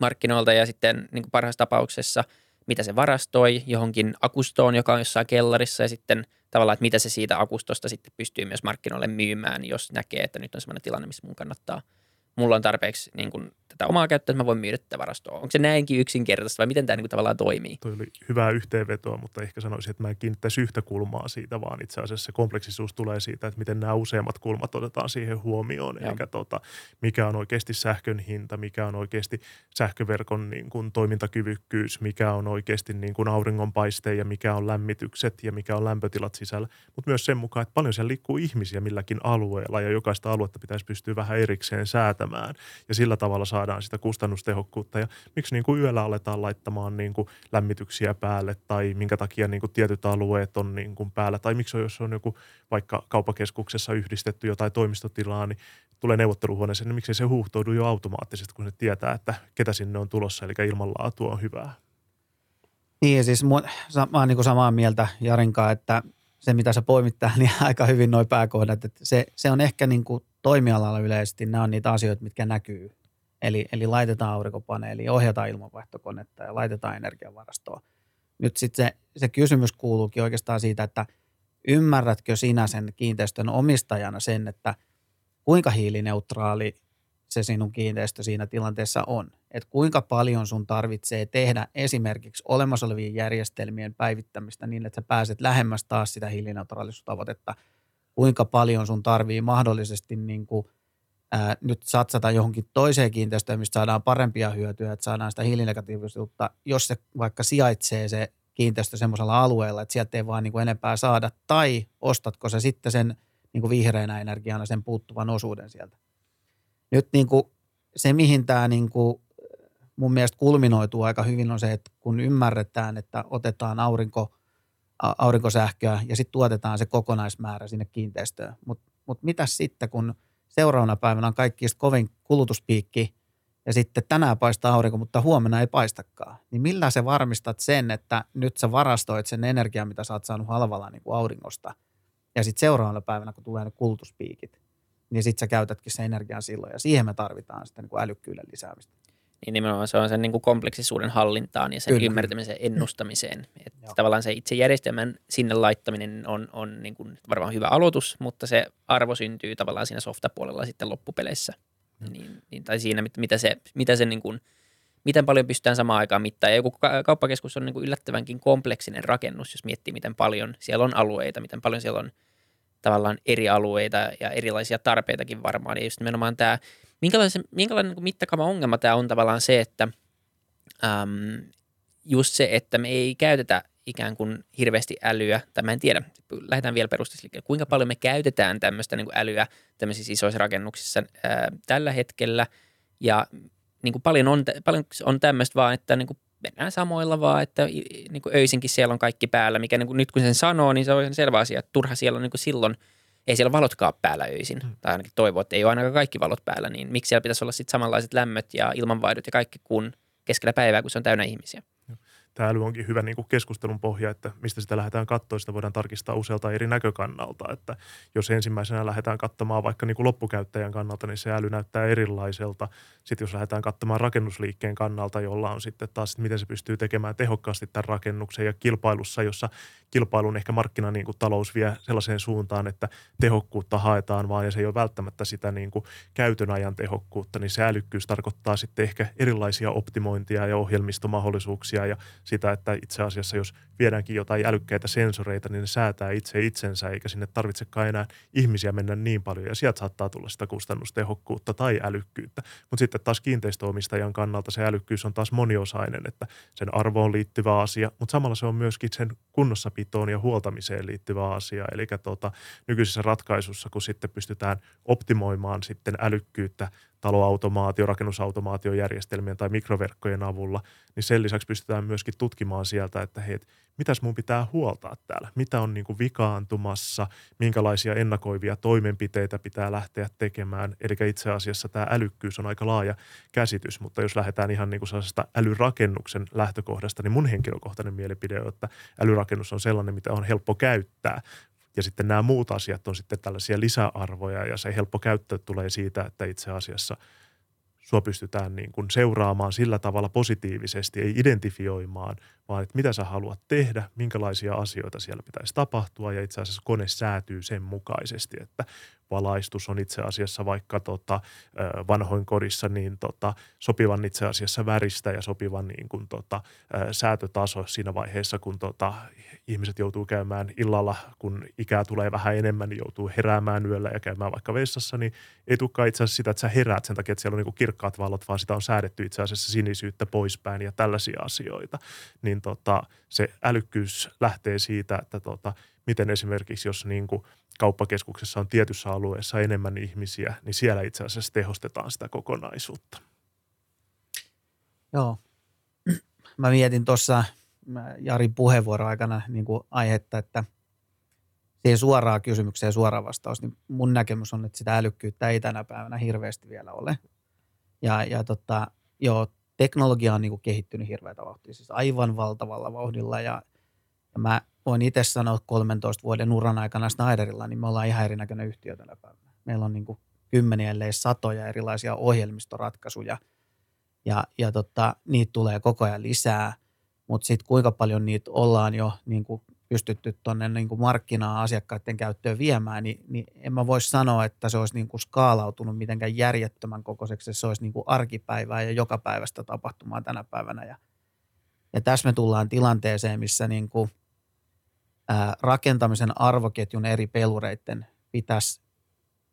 [0.00, 2.24] markkinoilta ja sitten niin kuin parhaassa tapauksessa
[2.66, 7.10] mitä se varastoi johonkin akustoon, joka on jossain kellarissa ja sitten tavallaan, että mitä se
[7.10, 11.26] siitä akustosta sitten pystyy myös markkinoille myymään, jos näkee, että nyt on sellainen tilanne, missä
[11.26, 11.82] mun kannattaa–
[12.36, 15.34] mulla on tarpeeksi niin kuin, tätä omaa käyttöä, että mä voin myydä tätä varastoa.
[15.34, 17.76] Onko se näinkin yksinkertaista vai miten tämä niin kuin, tavallaan toimii?
[17.80, 21.82] Toi oli hyvää yhteenvetoa, mutta ehkä sanoisin, että mä en kiinnittäisi yhtä kulmaa siitä, vaan
[21.82, 25.98] itse asiassa se kompleksisuus tulee siitä, että miten nämä useammat kulmat otetaan siihen huomioon.
[26.00, 26.10] Joo.
[26.10, 26.60] Eli tota,
[27.02, 29.40] mikä on oikeasti sähkön hinta, mikä on oikeasti
[29.76, 35.52] sähköverkon niin kuin, toimintakyvykkyys, mikä on oikeasti niin kuin, auringonpaiste ja mikä on lämmitykset ja
[35.52, 36.68] mikä on lämpötilat sisällä.
[36.96, 40.84] Mutta myös sen mukaan, että paljon siellä liikkuu ihmisiä milläkin alueella ja jokaista aluetta pitäisi
[40.84, 42.54] pystyä vähän erikseen säätämään säätämään
[42.88, 44.98] ja sillä tavalla saadaan sitä kustannustehokkuutta.
[44.98, 49.60] Ja miksi niin kuin yöllä aletaan laittamaan niin kuin lämmityksiä päälle tai minkä takia niin
[49.60, 52.34] kuin tietyt alueet on niin kuin päällä tai miksi on, jos on joku
[52.70, 55.58] vaikka kauppakeskuksessa yhdistetty jotain toimistotilaa, niin
[56.00, 60.08] tulee neuvotteluhuoneeseen, niin miksi se huuhtoudu jo automaattisesti, kun se tietää, että ketä sinne on
[60.08, 61.72] tulossa, eli ilmanlaatu on hyvää.
[63.02, 63.54] Niin, siis mä
[64.12, 66.02] oon niin samaa mieltä Jarinkaan, että
[66.40, 68.84] se, mitä sä poimit niin aika hyvin noin pääkohdat.
[68.84, 72.90] Että se, se on ehkä niin kuin toimialalla yleisesti, nämä on niitä asioita, mitkä näkyy.
[73.42, 77.80] Eli, eli laitetaan aurinkopaneeli, ohjataan ilmanvaihtokonetta ja laitetaan energiavarastoa.
[78.38, 81.06] Nyt sitten se, se kysymys kuuluukin oikeastaan siitä, että
[81.68, 84.74] ymmärrätkö sinä sen kiinteistön omistajana sen, että
[85.44, 86.80] kuinka hiilineutraali
[87.28, 89.30] se sinun kiinteistö siinä tilanteessa on.
[89.50, 95.40] Että kuinka paljon sun tarvitsee tehdä esimerkiksi olemassa olevien järjestelmien päivittämistä niin, että sä pääset
[95.40, 97.54] lähemmäs taas sitä hiilineutraalisuustavoitetta.
[98.20, 100.66] Kuinka paljon sun tarvii mahdollisesti niin kuin,
[101.32, 106.86] ää, nyt satsata johonkin toiseen kiinteistöön, mistä saadaan parempia hyötyjä, että saadaan sitä hiilinegatiivisuutta, jos
[106.86, 111.30] se vaikka sijaitsee se kiinteistö semmoisella alueella, että sieltä ei vaan niin kuin enempää saada,
[111.46, 113.16] tai ostatko se sitten sen
[113.52, 115.96] niin kuin vihreänä energiana sen puuttuvan osuuden sieltä?
[116.90, 117.42] Nyt niin kuin
[117.96, 119.20] se, mihin tämä niin kuin
[119.96, 124.32] mun mielestä kulminoituu aika hyvin, on se, että kun ymmärretään, että otetaan aurinko,
[125.02, 128.56] aurinkosähköä ja sitten tuotetaan se kokonaismäärä sinne kiinteistöön.
[128.66, 130.14] Mutta mut mitä sitten, kun
[130.48, 133.14] seuraavana päivänä on kaikista kovin kulutuspiikki
[133.66, 136.36] ja sitten tänään paistaa aurinko, mutta huomenna ei paistakaan.
[136.50, 140.48] Niin millä sä varmistat sen, että nyt sä varastoit sen energian, mitä sä oot saanut
[140.48, 141.74] halvalla niin kuin auringosta
[142.34, 144.60] ja sitten seuraavana päivänä, kun tulee ne kulutuspiikit,
[145.10, 146.72] niin sitten sä käytätkin sen energian silloin.
[146.72, 148.92] Ja siihen me tarvitaan sitten niin älykkyyden lisäämistä.
[149.46, 152.06] Niin nimenomaan se on sen niin kuin kompleksisuuden hallintaan ja sen Kyllä.
[152.06, 153.46] ymmärtämisen ennustamiseen.
[153.66, 158.46] Että tavallaan se itse järjestelmän sinne laittaminen on, on niin kuin varmaan hyvä aloitus, mutta
[158.46, 161.52] se arvo syntyy tavallaan siinä softapuolella sitten loppupeleissä.
[162.00, 162.12] Mm.
[162.12, 164.40] Niin, niin, tai siinä, mitä se, mitä se niin kuin,
[165.04, 166.52] miten paljon pystytään samaan aikaan mittaan.
[166.52, 166.74] Ja joku
[167.04, 171.60] kauppakeskus on niin kuin yllättävänkin kompleksinen rakennus, jos miettii, miten paljon siellä on alueita, miten
[171.60, 172.12] paljon siellä on–
[172.82, 175.78] tavallaan eri alueita ja erilaisia tarpeitakin varmaan.
[175.78, 176.58] Ja just nimenomaan tämä,
[177.00, 179.88] minkälainen, minkälainen niin mittakaava ongelma tämä on tavallaan se, että
[180.84, 181.42] äm,
[182.04, 186.02] just se, että me ei käytetä ikään kuin hirveästi älyä, tai mä en tiedä,
[186.48, 189.46] lähdetään vielä perusteellisesti, kuinka paljon me käytetään tämmöistä niin kuin älyä
[189.78, 192.46] tämmöisissä isoissa rakennuksissa ää, tällä hetkellä,
[193.00, 193.26] ja
[193.82, 197.66] niin kuin paljon, on, paljon on tämmöistä vaan, että niin kuin mennään samoilla vaan, että
[198.10, 200.84] niin kuin öisinkin siellä on kaikki päällä, mikä niin kuin nyt kun sen sanoo, niin
[200.84, 202.76] se on ihan selvä asia, että turha siellä on niin kuin silloin,
[203.30, 204.76] ei siellä valotkaan päällä öisin, mm.
[204.80, 207.52] tai ainakin toivoo, että ei ole ainakaan kaikki valot päällä, niin miksi siellä pitäisi olla
[207.52, 209.92] sitten samanlaiset lämmöt ja ilmanvaihdot ja kaikki kuin
[210.24, 211.62] keskellä päivää, kun se on täynnä ihmisiä.
[212.34, 215.72] Tämä äly onkin hyvä niin kuin keskustelun pohja, että mistä sitä lähdetään katsoa, sitä voidaan
[215.72, 217.76] tarkistaa usealta eri näkökannalta, että
[218.14, 222.68] jos ensimmäisenä lähdetään katsomaan vaikka niin kuin loppukäyttäjän kannalta, niin se äly näyttää erilaiselta.
[223.04, 227.16] Sitten jos lähdetään katsomaan rakennusliikkeen kannalta, jolla on sitten taas, että miten se pystyy tekemään
[227.16, 229.48] tehokkaasti tämän rakennuksen ja kilpailussa, jossa
[229.90, 232.88] kilpailun ehkä markkina niin kuin talous vie sellaiseen suuntaan, että
[233.20, 237.50] tehokkuutta haetaan vaan ja se ei ole välttämättä sitä niin kuin käytön ajan tehokkuutta, niin
[237.50, 243.54] se älykkyys tarkoittaa sitten ehkä erilaisia optimointia ja ohjelmistomahdollisuuksia ja sitä, että itse asiassa jos
[243.78, 248.96] viedäänkin jotain älykkäitä sensoreita, niin ne säätää itse itsensä eikä sinne tarvitsekaan enää ihmisiä mennä
[248.96, 252.42] niin paljon ja sieltä saattaa tulla sitä kustannustehokkuutta tai älykkyyttä.
[252.70, 257.92] Mutta sitten taas kiinteistöomistajan kannalta se älykkyys on taas moniosainen, että sen arvoon liittyvä asia,
[257.98, 261.64] mutta samalla se on myöskin sen kunnossapitoon ja huoltamiseen liittyvä asia.
[261.72, 262.32] Eli tota,
[262.66, 266.70] nykyisessä ratkaisussa, kun sitten pystytään optimoimaan sitten älykkyyttä
[267.00, 270.62] taloautomaatio, rakennusautomaatiojärjestelmien tai mikroverkkojen avulla,
[270.96, 273.38] niin sen lisäksi pystytään myöskin tutkimaan sieltä, että hei,
[273.78, 277.06] mitäs mun pitää huoltaa täällä, mitä on niin kuin vikaantumassa,
[277.38, 280.76] minkälaisia ennakoivia toimenpiteitä pitää lähteä tekemään.
[280.80, 282.94] Eli itse asiassa tämä älykkyys on aika laaja
[283.32, 288.48] käsitys, mutta jos lähdetään ihan niin kuin sellaisesta älyrakennuksen lähtökohdasta, niin mun henkilökohtainen mielipide on,
[288.48, 288.68] että
[289.00, 291.22] älyrakennus on sellainen, mitä on helppo käyttää,
[291.76, 296.02] ja sitten nämä muut asiat on sitten tällaisia lisäarvoja ja se helppo käyttö tulee siitä,
[296.02, 296.96] että itse asiassa
[297.78, 302.16] sua pystytään niin kuin seuraamaan sillä tavalla positiivisesti, ei identifioimaan,
[302.48, 306.12] vaan että mitä sä haluat tehdä, minkälaisia asioita siellä pitäisi tapahtua.
[306.12, 308.64] Ja itse asiassa kone säätyy sen mukaisesti, että
[309.10, 311.20] valaistus on itse asiassa vaikka tota,
[311.88, 316.42] vanhoin kodissa niin tota, sopivan itse asiassa väristä ja sopivan niin kuin, tota,
[316.92, 318.94] säätötaso siinä vaiheessa, kun tota,
[319.48, 324.32] ihmiset joutuu käymään illalla, kun ikää tulee vähän enemmän, niin joutuu heräämään yöllä ja käymään
[324.32, 325.12] vaikka vessassa, niin
[325.46, 327.98] ei tulekaan itse asiassa sitä, että sä heräät sen takia, että siellä on niin kirkkaat
[327.98, 331.78] valot, vaan sitä on säädetty itse asiassa sinisyyttä poispäin ja tällaisia asioita.
[332.22, 335.54] Niin tota, se älykkyys lähtee siitä, että tota,
[335.86, 337.22] miten esimerkiksi jos niin kuin
[337.60, 343.00] kauppakeskuksessa on tietyssä alueessa enemmän ihmisiä, niin siellä itse asiassa tehostetaan sitä kokonaisuutta.
[344.92, 345.18] Joo.
[346.36, 347.24] Mä mietin tuossa
[347.98, 350.44] Jarin puheenvuoro aikana niin kuin aihetta, että
[351.62, 355.96] siihen suoraan kysymykseen suora vastaus, niin mun näkemys on, että sitä älykkyyttä ei tänä päivänä
[355.96, 356.98] hirveästi vielä ole.
[357.82, 358.66] Ja, ja tota,
[359.00, 363.49] joo, teknologia on niin kuin kehittynyt hirveätä vauhtia, siis aivan valtavalla vauhdilla ja, ja
[364.18, 368.76] mä voin itse sanoa 13 vuoden uran aikana Snyderilla, niin me ollaan ihan erinäköinen yhtiö
[368.76, 369.32] tänä päivänä.
[369.44, 369.98] Meillä on niin kuin
[370.30, 373.18] kymmeniä, ellei satoja erilaisia ohjelmistoratkaisuja
[374.04, 376.52] ja, ja tota, niitä tulee koko ajan lisää,
[377.06, 382.38] mutta sitten kuinka paljon niitä ollaan jo niin kuin pystytty tuonne niin markkinaa asiakkaiden käyttöön
[382.38, 386.82] viemään, niin, niin en mä voi sanoa, että se olisi niin kuin skaalautunut mitenkään järjettömän
[386.82, 390.64] kokoiseksi, se olisi niin kuin arkipäivää ja joka päivästä tapahtumaa tänä päivänä.
[390.64, 390.76] Ja,
[391.72, 393.90] ja tässä me tullaan tilanteeseen, missä niin kuin,
[395.42, 398.60] rakentamisen arvoketjun eri pelureiden pitäisi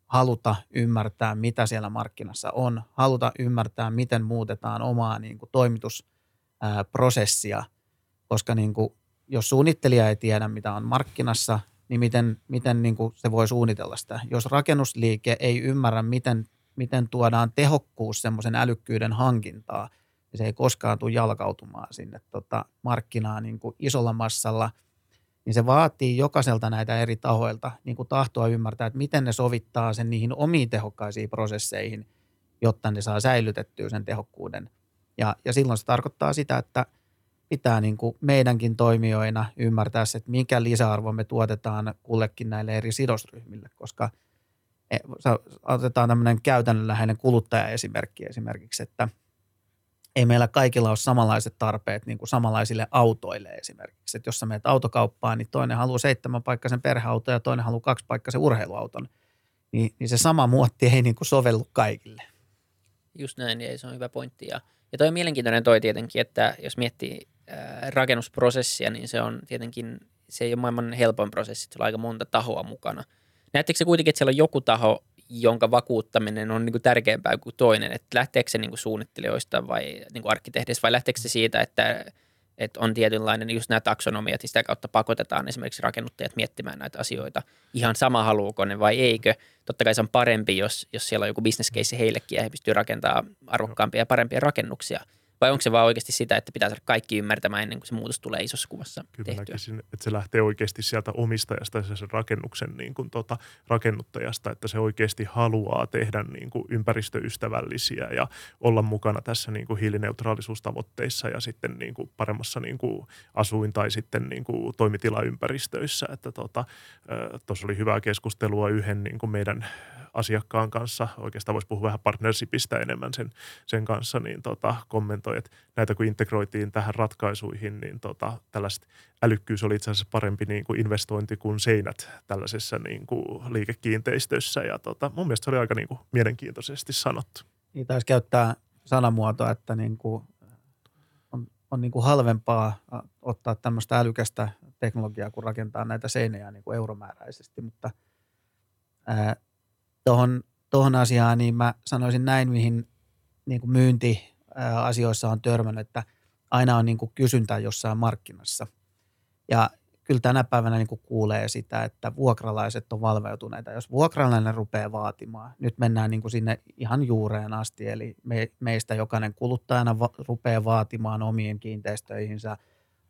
[0.07, 7.63] haluta ymmärtää, mitä siellä markkinassa on, haluta ymmärtää, miten muutetaan omaa niin kuin, toimitusprosessia,
[8.27, 8.89] koska niin kuin,
[9.27, 11.59] jos suunnittelija ei tiedä, mitä on markkinassa,
[11.89, 14.19] niin miten, miten niin kuin se voi suunnitella sitä.
[14.31, 19.89] Jos rakennusliike ei ymmärrä, miten, miten tuodaan tehokkuus semmoisen älykkyyden hankintaa,
[20.31, 24.71] niin se ei koskaan tule jalkautumaan sinne tota, markkinaan niin kuin isolla massalla,
[25.47, 29.93] niin se vaatii jokaiselta näitä eri tahoilta niin kuin tahtoa ymmärtää, että miten ne sovittaa
[29.93, 32.07] sen niihin omiin tehokkaisiin prosesseihin,
[32.61, 34.69] jotta ne saa säilytettyä sen tehokkuuden.
[35.17, 36.85] Ja, ja silloin se tarkoittaa sitä, että–
[37.49, 42.91] pitää niin kuin meidänkin toimijoina ymmärtää se, että mikä lisäarvo me tuotetaan kullekin näille eri
[42.91, 44.09] sidosryhmille, koska
[44.91, 44.97] e,
[45.63, 49.09] otetaan tämmöinen käytännönläheinen kuluttajaesimerkki esimerkiksi, että
[50.17, 54.17] ei meillä kaikilla ole samanlaiset tarpeet niin kuin samanlaisille autoille esimerkiksi.
[54.17, 59.09] Että jos sä menet autokauppaan, niin toinen haluaa seitsemänpaikkaisen perheauton ja toinen haluaa kaksipaikkaisen urheiluauton.
[59.71, 62.23] Niin, niin se sama muotti ei niin kuin sovellu kaikille.
[63.17, 64.47] Just näin, ja se on hyvä pointti.
[64.47, 67.27] Ja, ja toi on mielenkiintoinen toi tietenkin, että jos miettii
[67.89, 69.99] rakennusprosessia, niin se on tietenkin,
[70.29, 73.03] se ei ole maailman helpoin prosessi, se on aika monta tahoa mukana.
[73.53, 77.55] Näettekö se kuitenkin, että siellä on joku taho, jonka vakuuttaminen on niin kuin tärkeämpää kuin
[77.55, 81.61] toinen, että lähteekö se niin kuin suunnittelijoista vai niin kuin arkkitehdeistä vai lähteekö se siitä,
[81.61, 82.05] että,
[82.57, 87.41] että on tietynlainen just nämä taksonomiat ja sitä kautta pakotetaan esimerkiksi rakennuttajat miettimään näitä asioita
[87.73, 89.33] ihan sama haluuko ne vai eikö.
[89.65, 92.49] Totta kai se on parempi, jos, jos siellä on joku business case heillekin ja he
[92.49, 94.99] pystyvät rakentamaan arvokkaampia ja parempia rakennuksia–
[95.41, 98.19] Vai onko se vaan oikeasti sitä, että pitää saada kaikki ymmärtämään ennen kuin se muutos
[98.19, 99.45] tulee isossa kuvassa Kyllä tehtyä?
[99.53, 104.67] näkisin, että se lähtee oikeasti sieltä omistajasta ja sen rakennuksen niin kuin tota, rakennuttajasta, että
[104.67, 108.27] se oikeasti haluaa tehdä niin kuin ympäristöystävällisiä ja
[108.59, 113.91] olla mukana tässä niin kuin hiilineutraalisuustavoitteissa ja sitten niin kuin paremmassa niin kuin asuin- tai
[113.91, 116.07] sitten niin kuin toimitilaympäristöissä.
[116.13, 116.65] Että tuossa
[117.45, 119.65] tota, oli hyvää keskustelua yhden niin kuin meidän
[120.13, 123.29] asiakkaan kanssa, oikeastaan voisi puhua vähän partnershipistä enemmän sen,
[123.65, 128.87] sen kanssa, niin tota, kommentoi, että näitä kun integroitiin tähän ratkaisuihin, niin tota, tällaiset
[129.21, 134.61] älykkyys oli itse asiassa parempi niin kuin investointi kuin seinät tällaisessa niin kuin liikekiinteistössä.
[134.61, 137.41] Ja tota, mun mielestä se oli aika niin kuin mielenkiintoisesti sanottu.
[137.73, 140.23] Niin taisi käyttää sanamuotoa, että niin kuin
[141.31, 142.79] on, on niin kuin halvempaa
[143.21, 147.91] ottaa tämmöistä älykästä teknologiaa, kun rakentaa näitä seinäjä niin kuin euromääräisesti, mutta
[150.07, 152.87] tuohon tohon asiaan, niin mä sanoisin näin, mihin
[153.45, 156.03] niin kuin myyntiasioissa on törmännyt, että
[156.51, 158.67] aina on niin kuin kysyntää jossain markkinassa.
[159.51, 159.69] Ja
[160.03, 163.71] kyllä tänä päivänä niin kuin kuulee sitä, että vuokralaiset on valveutuneita.
[163.71, 168.95] Jos vuokralainen rupeaa vaatimaan, nyt mennään niin kuin sinne ihan juureen asti, eli me, meistä
[168.95, 172.57] jokainen kuluttajana va, rupeaa vaatimaan omiin kiinteistöihinsä,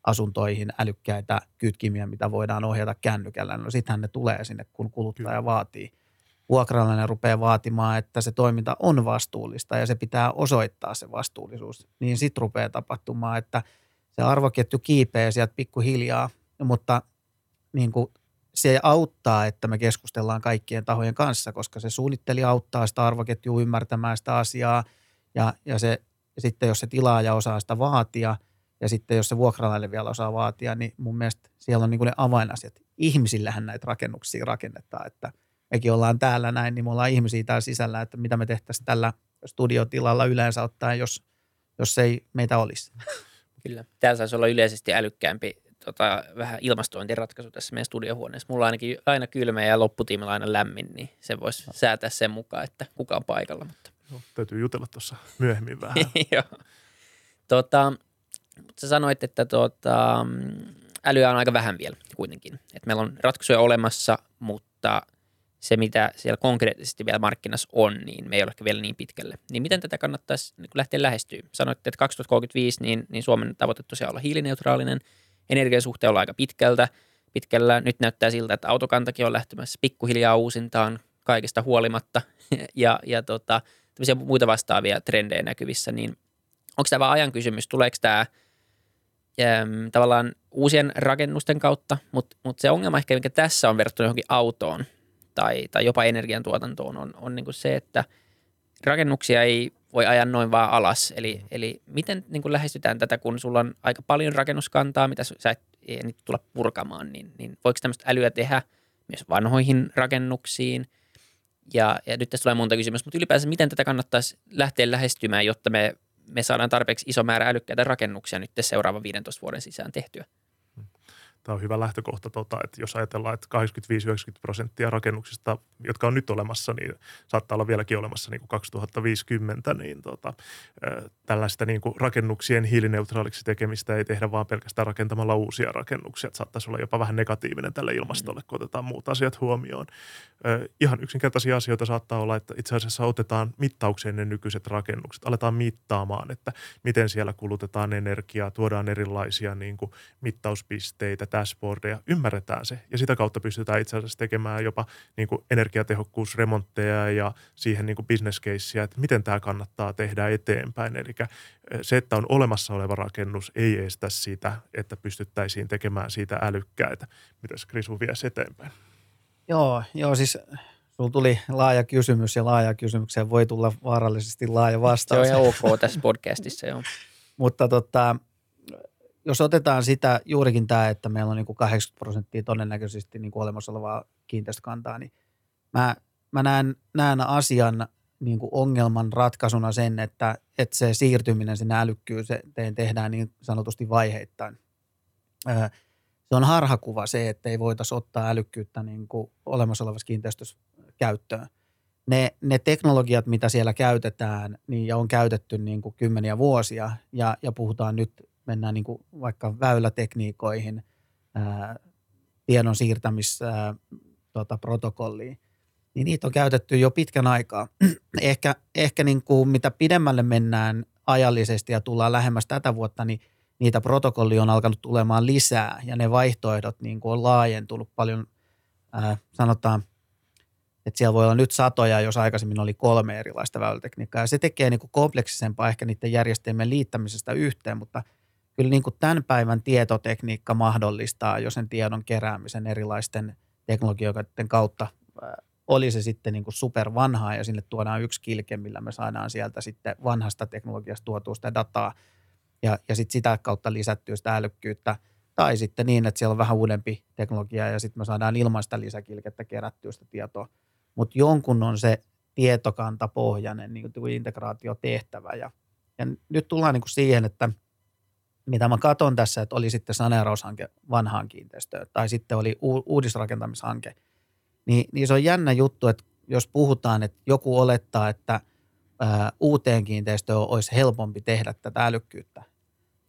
[0.03, 3.57] asuntoihin älykkäitä kytkimiä, mitä voidaan ohjata kännykällä.
[3.57, 5.45] No sittenhän ne tulee sinne, kun kuluttaja Kyllä.
[5.45, 5.91] vaatii–
[6.49, 12.17] vuokralainen rupeaa vaatimaan, että se toiminta on vastuullista ja se pitää osoittaa se vastuullisuus, niin
[12.17, 13.63] sitten rupeaa tapahtumaan, että
[14.11, 16.29] se arvoketju kiipeää sieltä pikkuhiljaa,
[16.63, 17.01] mutta
[17.73, 18.07] niin kuin
[18.55, 24.17] se auttaa, että me keskustellaan kaikkien tahojen kanssa, koska se suunnitteli auttaa sitä arvoketjua ymmärtämään
[24.17, 24.83] sitä asiaa
[25.35, 26.01] ja, ja se,
[26.35, 28.35] ja sitten jos se tilaaja osaa sitä vaatia
[28.81, 32.05] ja sitten jos se vuokralainen vielä osaa vaatia, niin mun mielestä siellä on niin kuin
[32.05, 32.73] ne avainasiat.
[32.97, 35.31] Ihmisillähän näitä rakennuksia rakennetaan, että–
[35.71, 39.13] mekin ollaan täällä näin, niin me ollaan ihmisiä täällä sisällä, että mitä me tehtäisiin tällä
[39.45, 41.23] studiotilalla yleensä ottaen, jos,
[41.79, 42.91] jos ei meitä olisi.
[43.67, 43.85] Kyllä.
[43.99, 48.45] Täällä saisi olla yleisesti älykkäämpi tota, vähän ilmastointiratkaisu tässä meidän studiohuoneessa.
[48.49, 52.63] Mulla on ainakin aina kylmä ja lopputiimilla aina lämmin, niin se voisi säätää sen mukaan,
[52.63, 53.65] että kuka on paikalla.
[53.65, 53.91] Mutta.
[54.11, 55.97] Joo, täytyy jutella tuossa myöhemmin vähän.
[56.31, 56.43] Joo.
[57.47, 57.93] Tota,
[58.79, 60.25] sä sanoit, että tota,
[61.05, 62.59] älyä on aika vähän vielä kuitenkin.
[62.73, 65.01] Et meillä on ratkaisuja olemassa, mutta–
[65.59, 69.39] se, mitä siellä konkreettisesti vielä markkinassa on, niin me ei ole ehkä vielä niin pitkälle.
[69.51, 71.39] Niin miten tätä kannattaisi niin lähteä lähestyä?
[71.53, 74.99] Sanoitte, että 2035 niin, niin Suomen tavoite tosiaan olla hiilineutraalinen.
[75.49, 76.87] Energian suhteen olla aika pitkältä.
[77.33, 82.21] Pitkällä nyt näyttää siltä, että autokantakin on lähtemässä pikkuhiljaa uusintaan kaikista huolimatta.
[82.75, 83.61] ja ja tota,
[84.15, 86.09] muita vastaavia trendejä näkyvissä, niin
[86.77, 87.67] onko tämä vain ajan kysymys?
[87.67, 88.25] Tuleeko tämä
[89.61, 94.25] äm, tavallaan uusien rakennusten kautta, mutta mut se ongelma ehkä, mikä tässä on verrattuna johonkin
[94.29, 94.85] autoon,
[95.37, 98.03] tai, tai jopa energiantuotantoon on, on niin kuin se, että
[98.83, 101.13] rakennuksia ei voi ajaa noin vaan alas.
[101.15, 105.49] Eli, eli miten niin kuin lähestytään tätä, kun sulla on aika paljon rakennuskantaa, mitä sä
[105.49, 105.59] et
[106.03, 108.61] nyt tulla purkamaan, niin, niin voiko tämmöistä älyä tehdä
[109.07, 110.87] myös vanhoihin rakennuksiin?
[111.73, 115.69] Ja, ja nyt tässä tulee monta kysymystä, mutta ylipäänsä miten tätä kannattaisi lähteä lähestymään, jotta
[115.69, 115.95] me,
[116.27, 120.25] me saadaan tarpeeksi iso määrä älykkäitä rakennuksia nyt seuraavan 15 vuoden sisään tehtyä?
[121.47, 123.47] Tämä on hyvä lähtökohta, tota, että jos ajatellaan, että
[124.33, 126.93] 85-90 prosenttia rakennuksista, jotka on nyt olemassa, niin
[127.27, 130.33] saattaa olla vieläkin olemassa niin kuin 2050, niin tota,
[131.25, 136.27] tällaista niin kuin rakennuksien hiilineutraaliksi tekemistä ei tehdä vaan pelkästään rakentamalla uusia rakennuksia.
[136.27, 139.85] Että saattaisi olla jopa vähän negatiivinen tälle ilmastolle, kun otetaan muut asiat huomioon.
[140.81, 145.25] Ihan yksinkertaisia asioita saattaa olla, että itse asiassa otetaan mittaukseen ne nykyiset rakennukset.
[145.25, 146.51] Aletaan mittaamaan, että
[146.83, 153.39] miten siellä kulutetaan energiaa, tuodaan erilaisia niin kuin mittauspisteitä, dashboardeja, ymmärretään se ja sitä kautta
[153.39, 154.85] pystytään itse asiassa tekemään jopa
[155.17, 160.95] niin kuin energiatehokkuusremontteja ja siihen niin kuin business caseja, että miten tämä kannattaa tehdä eteenpäin.
[160.95, 161.15] Eli
[161.81, 167.07] se, että on olemassa oleva rakennus, ei estä sitä, että pystyttäisiin tekemään siitä älykkäitä.
[167.41, 168.71] Mitäs Krisu vie eteenpäin?
[169.47, 170.37] Joo, joo siis
[170.97, 175.27] Sulla tuli laaja kysymys ja laaja kysymykseen voi tulla vaarallisesti laaja vastaus.
[175.27, 176.83] Se on ihan ok tässä podcastissa, joo.
[177.37, 178.15] Mutta tota,
[179.27, 183.43] jos otetaan sitä juurikin tämä, että meillä on niin kuin 80 prosenttia todennäköisesti niin kuin
[183.43, 185.11] olemassa olevaa kiinteistökantaa, niin
[185.73, 185.95] mä,
[186.31, 187.87] mä näen, näen asian
[188.19, 194.59] niin kuin ongelman ratkaisuna sen, että, että se siirtyminen sinne älykkyyteen tehdään niin sanotusti vaiheittain.
[196.29, 200.57] Se on harhakuva se, että ei voitaisiin ottaa älykkyyttä niin kuin olemassa olevassa kiinteistössä
[200.97, 201.47] käyttöön.
[202.07, 207.37] Ne, ne teknologiat, mitä siellä käytetään niin, ja on käytetty niin kuin kymmeniä vuosia ja,
[207.41, 208.11] ja puhutaan nyt
[208.47, 210.83] mennään niin kuin vaikka väylätekniikoihin,
[211.35, 211.79] ää,
[212.45, 215.47] tiedon siirtämisprotokolliin, tota,
[215.93, 217.67] niin niitä on käytetty jo pitkän aikaa.
[218.21, 223.19] ehkä ehkä niin kuin mitä pidemmälle mennään ajallisesti ja tullaan lähemmäs tätä vuotta, niin
[223.59, 228.27] niitä protokollia on alkanut tulemaan lisää ja ne vaihtoehdot niin kuin on laajentunut paljon,
[228.91, 229.83] ää, sanotaan,
[230.85, 234.21] että siellä voi olla nyt satoja, jos aikaisemmin oli kolme erilaista väylätekniikkaa.
[234.21, 238.03] Ja se tekee niin kuin kompleksisempaa ehkä niiden järjestelmien liittämisestä yhteen, mutta
[238.57, 244.87] kyllä niin kuin tämän päivän tietotekniikka mahdollistaa jo sen tiedon keräämisen erilaisten teknologioiden kautta
[245.67, 249.61] oli se sitten niin kuin supervanhaa ja sinne tuodaan yksi kilke, millä me saadaan sieltä
[249.61, 251.93] sitten vanhasta teknologiasta tuotua sitä dataa
[252.63, 254.95] ja, ja sitten sitä kautta lisättyä sitä älykkyyttä.
[255.35, 258.79] Tai sitten niin, että siellä on vähän uudempi teknologia ja sitten me saadaan ilman sitä
[258.79, 260.47] lisäkilkettä kerättyä sitä tietoa.
[260.95, 262.03] Mutta jonkun on se
[262.35, 265.29] tietokantapohjainen niin kuin integraatiotehtävä.
[265.29, 265.51] Ja,
[265.97, 267.49] ja nyt tullaan niin kuin siihen, että
[268.47, 273.95] mitä mä katson tässä, että oli sitten saneeraushanke vanhaan kiinteistöön tai sitten oli uudisrakentamishanke–
[274.67, 278.41] niin, niin se on jännä juttu, että jos puhutaan, että joku olettaa, että
[278.99, 282.43] ää, uuteen kiinteistöön olisi helpompi tehdä tätä älykkyyttä,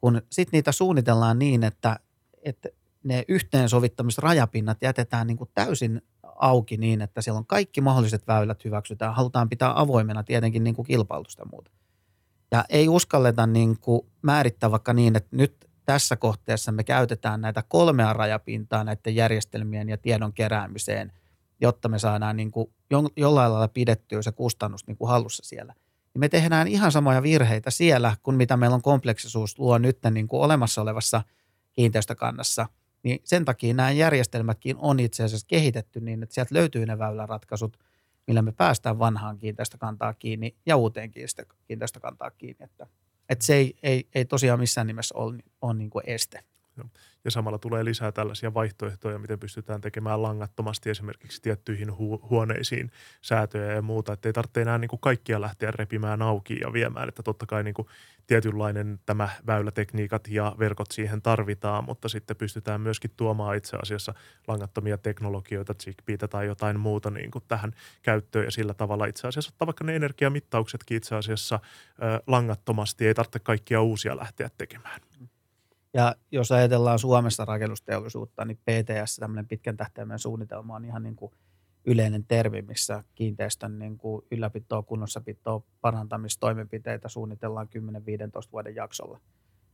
[0.00, 1.98] kun sitten niitä suunnitellaan niin, että,
[2.42, 2.68] että
[3.04, 9.14] ne yhteensovittamisrajapinnat jätetään niin kuin täysin auki niin, että siellä on kaikki mahdolliset väylät hyväksytään.
[9.14, 11.70] Halutaan pitää avoimena tietenkin niin kuin kilpailutusta ja muuta.
[12.50, 17.62] Ja ei uskalleta niin kuin määrittää vaikka niin, että nyt tässä kohteessa me käytetään näitä
[17.68, 21.12] kolmea rajapintaa näiden järjestelmien ja tiedon keräämiseen–
[21.60, 22.70] jotta me saadaan niin kuin
[23.16, 25.74] jollain lailla pidettyä se kustannus niin kuin hallussa siellä.
[26.14, 30.28] Niin me tehdään ihan samoja virheitä siellä, kuin mitä meillä on kompleksisuus luo nyt niin
[30.28, 31.22] kuin olemassa olevassa
[31.72, 32.66] kiinteistökannassa.
[33.02, 37.78] Niin sen takia nämä järjestelmätkin on itse asiassa kehitetty niin, että sieltä löytyy ne väyläratkaisut,
[38.28, 41.10] millä me päästään vanhaan kiinteistökantaa kiinni ja uuteen
[41.66, 42.64] kiinteistökantaa kiinni.
[42.64, 42.86] Että,
[43.28, 46.44] että se ei, ei, ei tosiaan missään nimessä ole, ole niin kuin este.
[47.24, 52.90] Ja samalla tulee lisää tällaisia vaihtoehtoja, miten pystytään tekemään langattomasti esimerkiksi tiettyihin hu- huoneisiin
[53.22, 54.12] säätöjä ja muuta.
[54.12, 57.08] Että ei tarvitse enää niin kuin kaikkia lähteä repimään auki ja viemään.
[57.08, 57.88] Että totta kai niin kuin
[58.26, 64.14] tietynlainen tämä väylätekniikat ja verkot siihen tarvitaan, mutta sitten pystytään myöskin tuomaan itse asiassa
[64.48, 69.50] langattomia teknologioita, Zigbee tai jotain muuta niin kuin tähän käyttöön ja sillä tavalla itse asiassa
[69.54, 71.60] ottaa vaikka ne energiamittauksetkin itse asiassa
[72.02, 73.06] ö, langattomasti.
[73.06, 75.00] Ei tarvitse kaikkia uusia lähteä tekemään.
[75.94, 81.32] Ja jos ajatellaan Suomessa rakennusteollisuutta, niin PTS, tämmöinen pitkän tähtäimen suunnitelma on ihan niin kuin
[81.84, 87.68] yleinen termi, missä kiinteistön niin kuin ylläpitoa, kunnossapitoa, parantamistoimenpiteitä suunnitellaan
[88.46, 89.20] 10-15 vuoden jaksolla.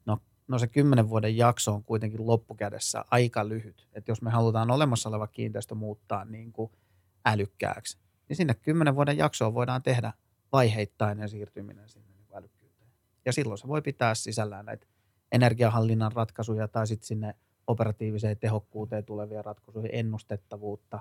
[0.07, 3.89] No, no se 10 vuoden jakso on kuitenkin loppukädessä aika lyhyt.
[3.93, 6.73] Että jos me halutaan olemassa oleva kiinteistö muuttaa niin kuin
[7.25, 7.99] älykkääksi,
[8.29, 10.13] niin sinne 10 vuoden jaksoon voidaan tehdä
[10.53, 12.91] vaiheittainen siirtyminen sinne niin älykkyyteen.
[13.25, 14.87] Ja silloin se voi pitää sisällään näitä
[15.35, 17.35] energiahallinnan ratkaisuja tai sitten sinne
[17.67, 21.01] operatiiviseen tehokkuuteen tulevia ratkaisuja, ennustettavuutta,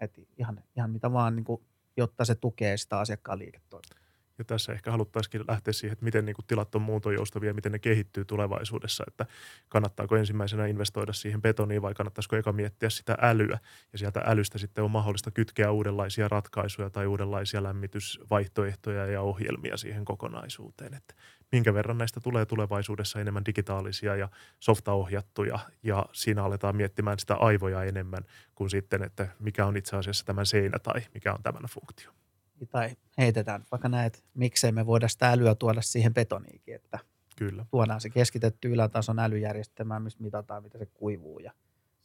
[0.00, 1.62] että ihan, ihan mitä vaan, niin kuin,
[1.96, 4.07] jotta se tukee sitä asiakkaan liiketoimintaa.
[4.38, 7.78] Ja tässä ehkä haluttaisiin lähteä siihen, että miten niin kuin tilat on muuntojoustavia, miten ne
[7.78, 9.26] kehittyy tulevaisuudessa, että
[9.68, 13.58] kannattaako ensimmäisenä investoida siihen betoniin vai kannattaisiko eka miettiä sitä älyä.
[13.92, 20.04] Ja sieltä älystä sitten on mahdollista kytkeä uudenlaisia ratkaisuja tai uudenlaisia lämmitysvaihtoehtoja ja ohjelmia siihen
[20.04, 20.94] kokonaisuuteen.
[20.94, 21.14] Että
[21.52, 24.28] minkä verran näistä tulee tulevaisuudessa enemmän digitaalisia ja
[24.60, 28.24] softaohjattuja ja siinä aletaan miettimään sitä aivoja enemmän
[28.54, 32.10] kuin sitten, että mikä on itse asiassa tämän seinä tai mikä on tämän funktio.
[32.66, 36.98] Tai heitetään vaikka näet, miksei me voida sitä älyä tuoda siihen betoniinkin, että
[37.36, 37.66] Kyllä.
[37.70, 41.52] tuodaan se keskitetty ylätason älyjärjestelmä, missä mitataan, mitä se kuivuu ja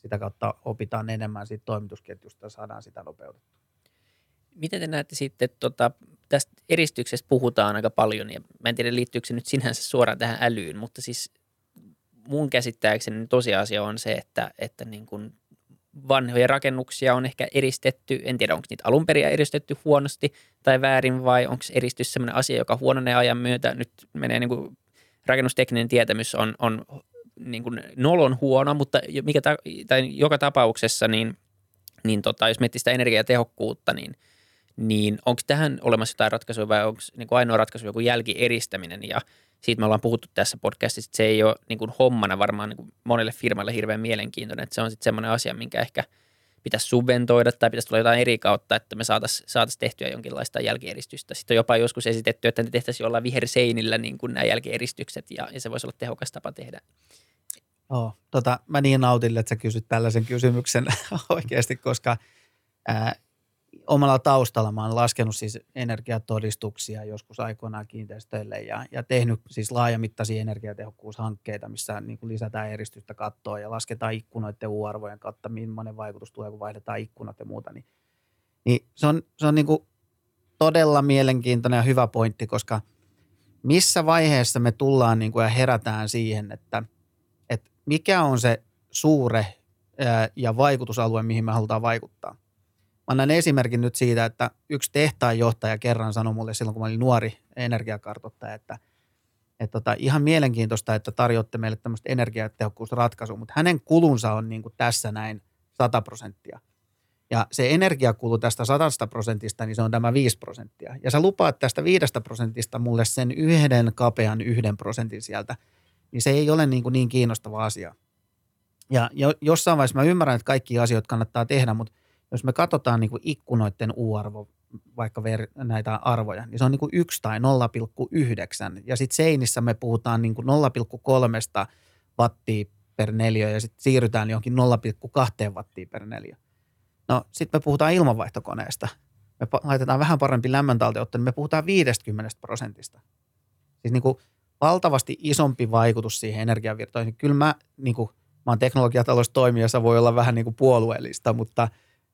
[0.01, 3.53] sitä kautta opitaan enemmän siitä toimitusketjusta ja saadaan sitä nopeutettua.
[4.55, 5.91] Miten te näette sitten, että tota,
[6.29, 10.37] tästä eristyksestä puhutaan aika paljon ja mä en tiedä liittyykö se nyt sinänsä suoraan tähän
[10.41, 11.31] älyyn, mutta siis
[12.27, 15.33] mun käsittääkseni tosiasia on se, että, että niin kuin
[16.07, 21.23] vanhoja rakennuksia on ehkä eristetty, en tiedä onko niitä alun perin eristetty huonosti tai väärin
[21.23, 24.77] vai onko eristys sellainen asia, joka huononee ajan myötä, nyt menee niin kuin
[25.25, 26.85] rakennustekninen tietämys on, on
[27.39, 29.55] niin kuin nolon huono, mutta mikä ta,
[29.87, 31.37] tai joka tapauksessa niin,
[32.03, 34.15] niin tota, jos miettii sitä energiatehokkuutta, niin–
[34.75, 39.21] niin onko tähän olemassa jotain ratkaisua vai onko niin ainoa ratkaisu joku jälkieristäminen ja
[39.63, 42.77] siitä me ollaan puhuttu tässä podcastissa, että se ei ole niin kuin hommana varmaan niin
[42.77, 46.03] kuin monelle firmalle hirveän mielenkiintoinen, että se on sitten semmoinen asia, minkä ehkä
[46.63, 51.33] pitäisi subventoida tai pitäisi tulla jotain eri kautta, että me saataisiin saatais tehtyä jonkinlaista jälkieristystä.
[51.33, 55.47] Sitten on jopa joskus esitetty, että ne tehtäisiin jollain viherseinillä niin kuin nämä jälkieristykset ja,
[55.51, 56.81] ja se voisi olla tehokas tapa tehdä.
[57.89, 60.85] Oh, tota, mä niin nautin, että sä kysyt tällaisen kysymyksen
[61.29, 62.17] oikeasti, koska
[62.87, 63.15] ää,
[63.87, 70.41] omalla taustalla mä oon laskenut siis energiatodistuksia joskus aikoinaan kiinteistöille ja, ja tehnyt siis laajamittaisia
[70.41, 76.49] energiatehokkuushankkeita, missä niin kuin lisätään eristystä kattoa ja lasketaan ikkunoiden U-arvojen kautta, millainen vaikutus tulee,
[76.49, 77.73] kun vaihdetaan ikkunat ja muuta.
[77.73, 77.85] Niin,
[78.65, 79.79] niin se on, se on niin kuin
[80.59, 82.81] todella mielenkiintoinen ja hyvä pointti, koska
[83.63, 86.83] missä vaiheessa me tullaan niin kuin ja herätään siihen, että,
[87.49, 89.45] että mikä on se suure
[90.35, 92.35] ja vaikutusalue, mihin me halutaan vaikuttaa.
[93.07, 97.37] Annan esimerkin nyt siitä, että yksi tehtaanjohtaja kerran sanoi mulle silloin, kun mä olin nuori
[97.55, 98.77] energiakartoittaja, että,
[99.59, 104.73] että tota, ihan mielenkiintoista, että tarjoatte meille tämmöistä energiatehokkuusratkaisua, mutta hänen kulunsa on niin kuin
[104.77, 105.41] tässä näin
[105.73, 106.59] 100 prosenttia–
[107.33, 110.95] ja se energiakulu tästä 100 prosentista, niin se on tämä 5 prosenttia.
[111.03, 115.55] Ja sä lupaat tästä 5 prosentista mulle sen yhden kapean yhden prosentin sieltä,
[116.11, 117.95] niin se ei ole niin, kuin niin kiinnostava asia.
[118.89, 119.09] Ja
[119.41, 121.93] jossain vaiheessa mä ymmärrän, että kaikki asiat kannattaa tehdä, mutta
[122.33, 124.49] jos me katsotaan niin kuin ikkunoiden U-arvo,
[124.97, 128.81] vaikka ver- näitä arvoja, niin se on niin kuin 1 tai 0,9.
[128.85, 131.67] Ja sitten seinissä me puhutaan niin kuin 0,3
[132.19, 132.65] wattia
[132.95, 136.35] per neliö ja sitten siirrytään johonkin 0,2 wattia per neliö.
[137.07, 138.87] No sitten me puhutaan ilmanvaihtokoneesta.
[139.39, 142.99] Me laitetaan vähän parempi lämmöntalteotto, niin me puhutaan 50 prosentista.
[143.81, 144.17] Siis niin kuin
[144.61, 147.15] valtavasti isompi vaikutus siihen energiavirtoihin.
[147.15, 148.09] Kyllä mä, niin kuin,
[148.45, 151.67] mä oon teknologiataloustoimijassa, voi olla vähän niin kuin puolueellista, mutta,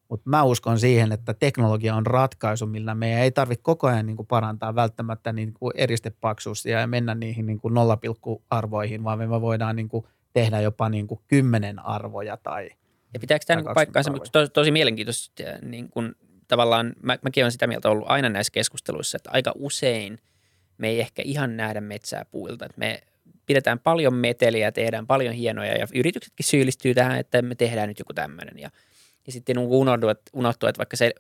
[0.10, 4.16] mutta mä uskon siihen, että teknologia on ratkaisu, millä meidän ei tarvitse koko ajan niin
[4.18, 9.76] kuin parantaa välttämättä niin kuin eristepaksuuksia ja mennä niihin niin kuin nollapilkkuarvoihin, vaan me voidaan
[9.76, 12.70] niin kuin tehdä jopa niin kuin kymmenen arvoja tai–
[13.14, 16.16] ja pitääkö tämä niin paikkaansa, tosi, tosi mielenkiintoista, niin kun,
[16.48, 20.20] tavallaan mä, mäkin olen sitä mieltä ollut aina näissä keskusteluissa, että aika usein
[20.78, 23.02] me ei ehkä ihan nähdä metsää puilta, että me
[23.46, 28.14] pidetään paljon meteliä, tehdään paljon hienoja ja yrityksetkin syyllistyy tähän, että me tehdään nyt joku
[28.14, 28.70] tämmöinen ja
[29.30, 31.14] ja sitten unohtuu, että, unohtuu, että vaikka se,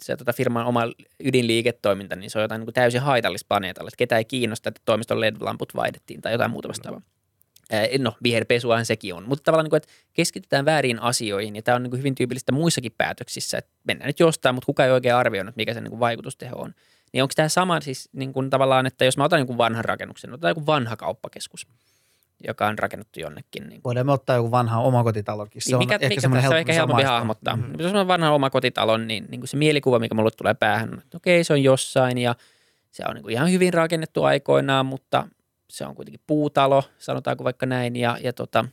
[0.00, 0.82] se tota firman oma
[1.24, 3.88] ydinliiketoiminta, niin se on jotain niin täysin haitallista planeetalle.
[3.88, 7.02] Että ketä ei kiinnosta, että toimiston LED-lamput vaihdettiin tai jotain muuta vastaavaa
[7.98, 11.82] no viherpesuahan sekin on, mutta tavallaan niin kuin, että keskitytään väärin asioihin ja tämä on
[11.82, 15.56] niin kuin hyvin tyypillistä muissakin päätöksissä, että mennään nyt jostain, mutta kukaan ei oikein arvioinut,
[15.56, 16.74] mikä se niin vaikutusteho on.
[17.12, 20.34] Niin onko tämä sama siis niin kuin tavallaan, että jos mä otan jonkun vanhan rakennuksen,
[20.34, 21.66] otan joku vanha kauppakeskus,
[22.46, 23.68] joka on rakennettu jonnekin.
[23.68, 25.62] Niin Voidaan me ottaa joku vanha omakotitalokin.
[25.62, 27.56] Se niin, mikä, on ehkä, mikä se on ehkä helpompi hahmottaa.
[27.56, 27.74] Mm-hmm.
[27.78, 31.44] Jos on vanha omakotitalon, niin, niin kuin se mielikuva, mikä mulle tulee päähän, että okei,
[31.44, 32.34] se on jossain ja
[32.90, 35.28] se on niin kuin ihan hyvin rakennettu aikoinaan, mutta
[35.70, 38.64] se on kuitenkin puutalo, sanotaanko vaikka näin, ja, ja tota,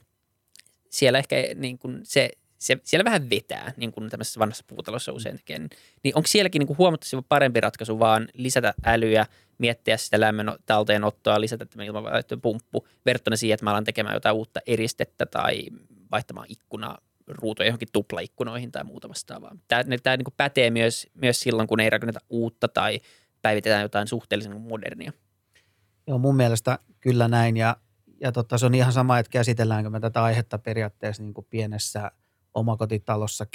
[0.89, 2.29] siellä ehkä niin kuin se,
[2.59, 5.59] se, siellä vähän vetää, niin kuin tämmöisessä vanhassa puutalossa usein tekee.
[5.59, 5.69] Niin,
[6.03, 9.25] niin onko sielläkin niin kuin huomattavasti parempi ratkaisu vaan lisätä älyä,
[9.57, 11.83] miettiä sitä lämmön talteenottoa, lisätä tämä
[12.41, 15.63] pumppu, verrattuna siihen, että mä alan tekemään jotain uutta eristettä tai
[16.11, 16.97] vaihtamaan ikkuna
[17.27, 19.55] ruutoja johonkin tuplaikkunoihin tai muuta vastaavaa.
[19.67, 22.99] Tämä, tämä niin kuin pätee myös, myös silloin, kun ei rakenneta uutta tai
[23.41, 25.11] päivitetään jotain suhteellisen modernia.
[26.07, 27.77] Joo, mun mielestä kyllä näin ja,
[28.21, 32.11] ja totta, se on ihan sama, että käsitelläänkö me tätä aihetta periaatteessa niin kuin pienessä
[32.53, 33.45] omakotitalossa,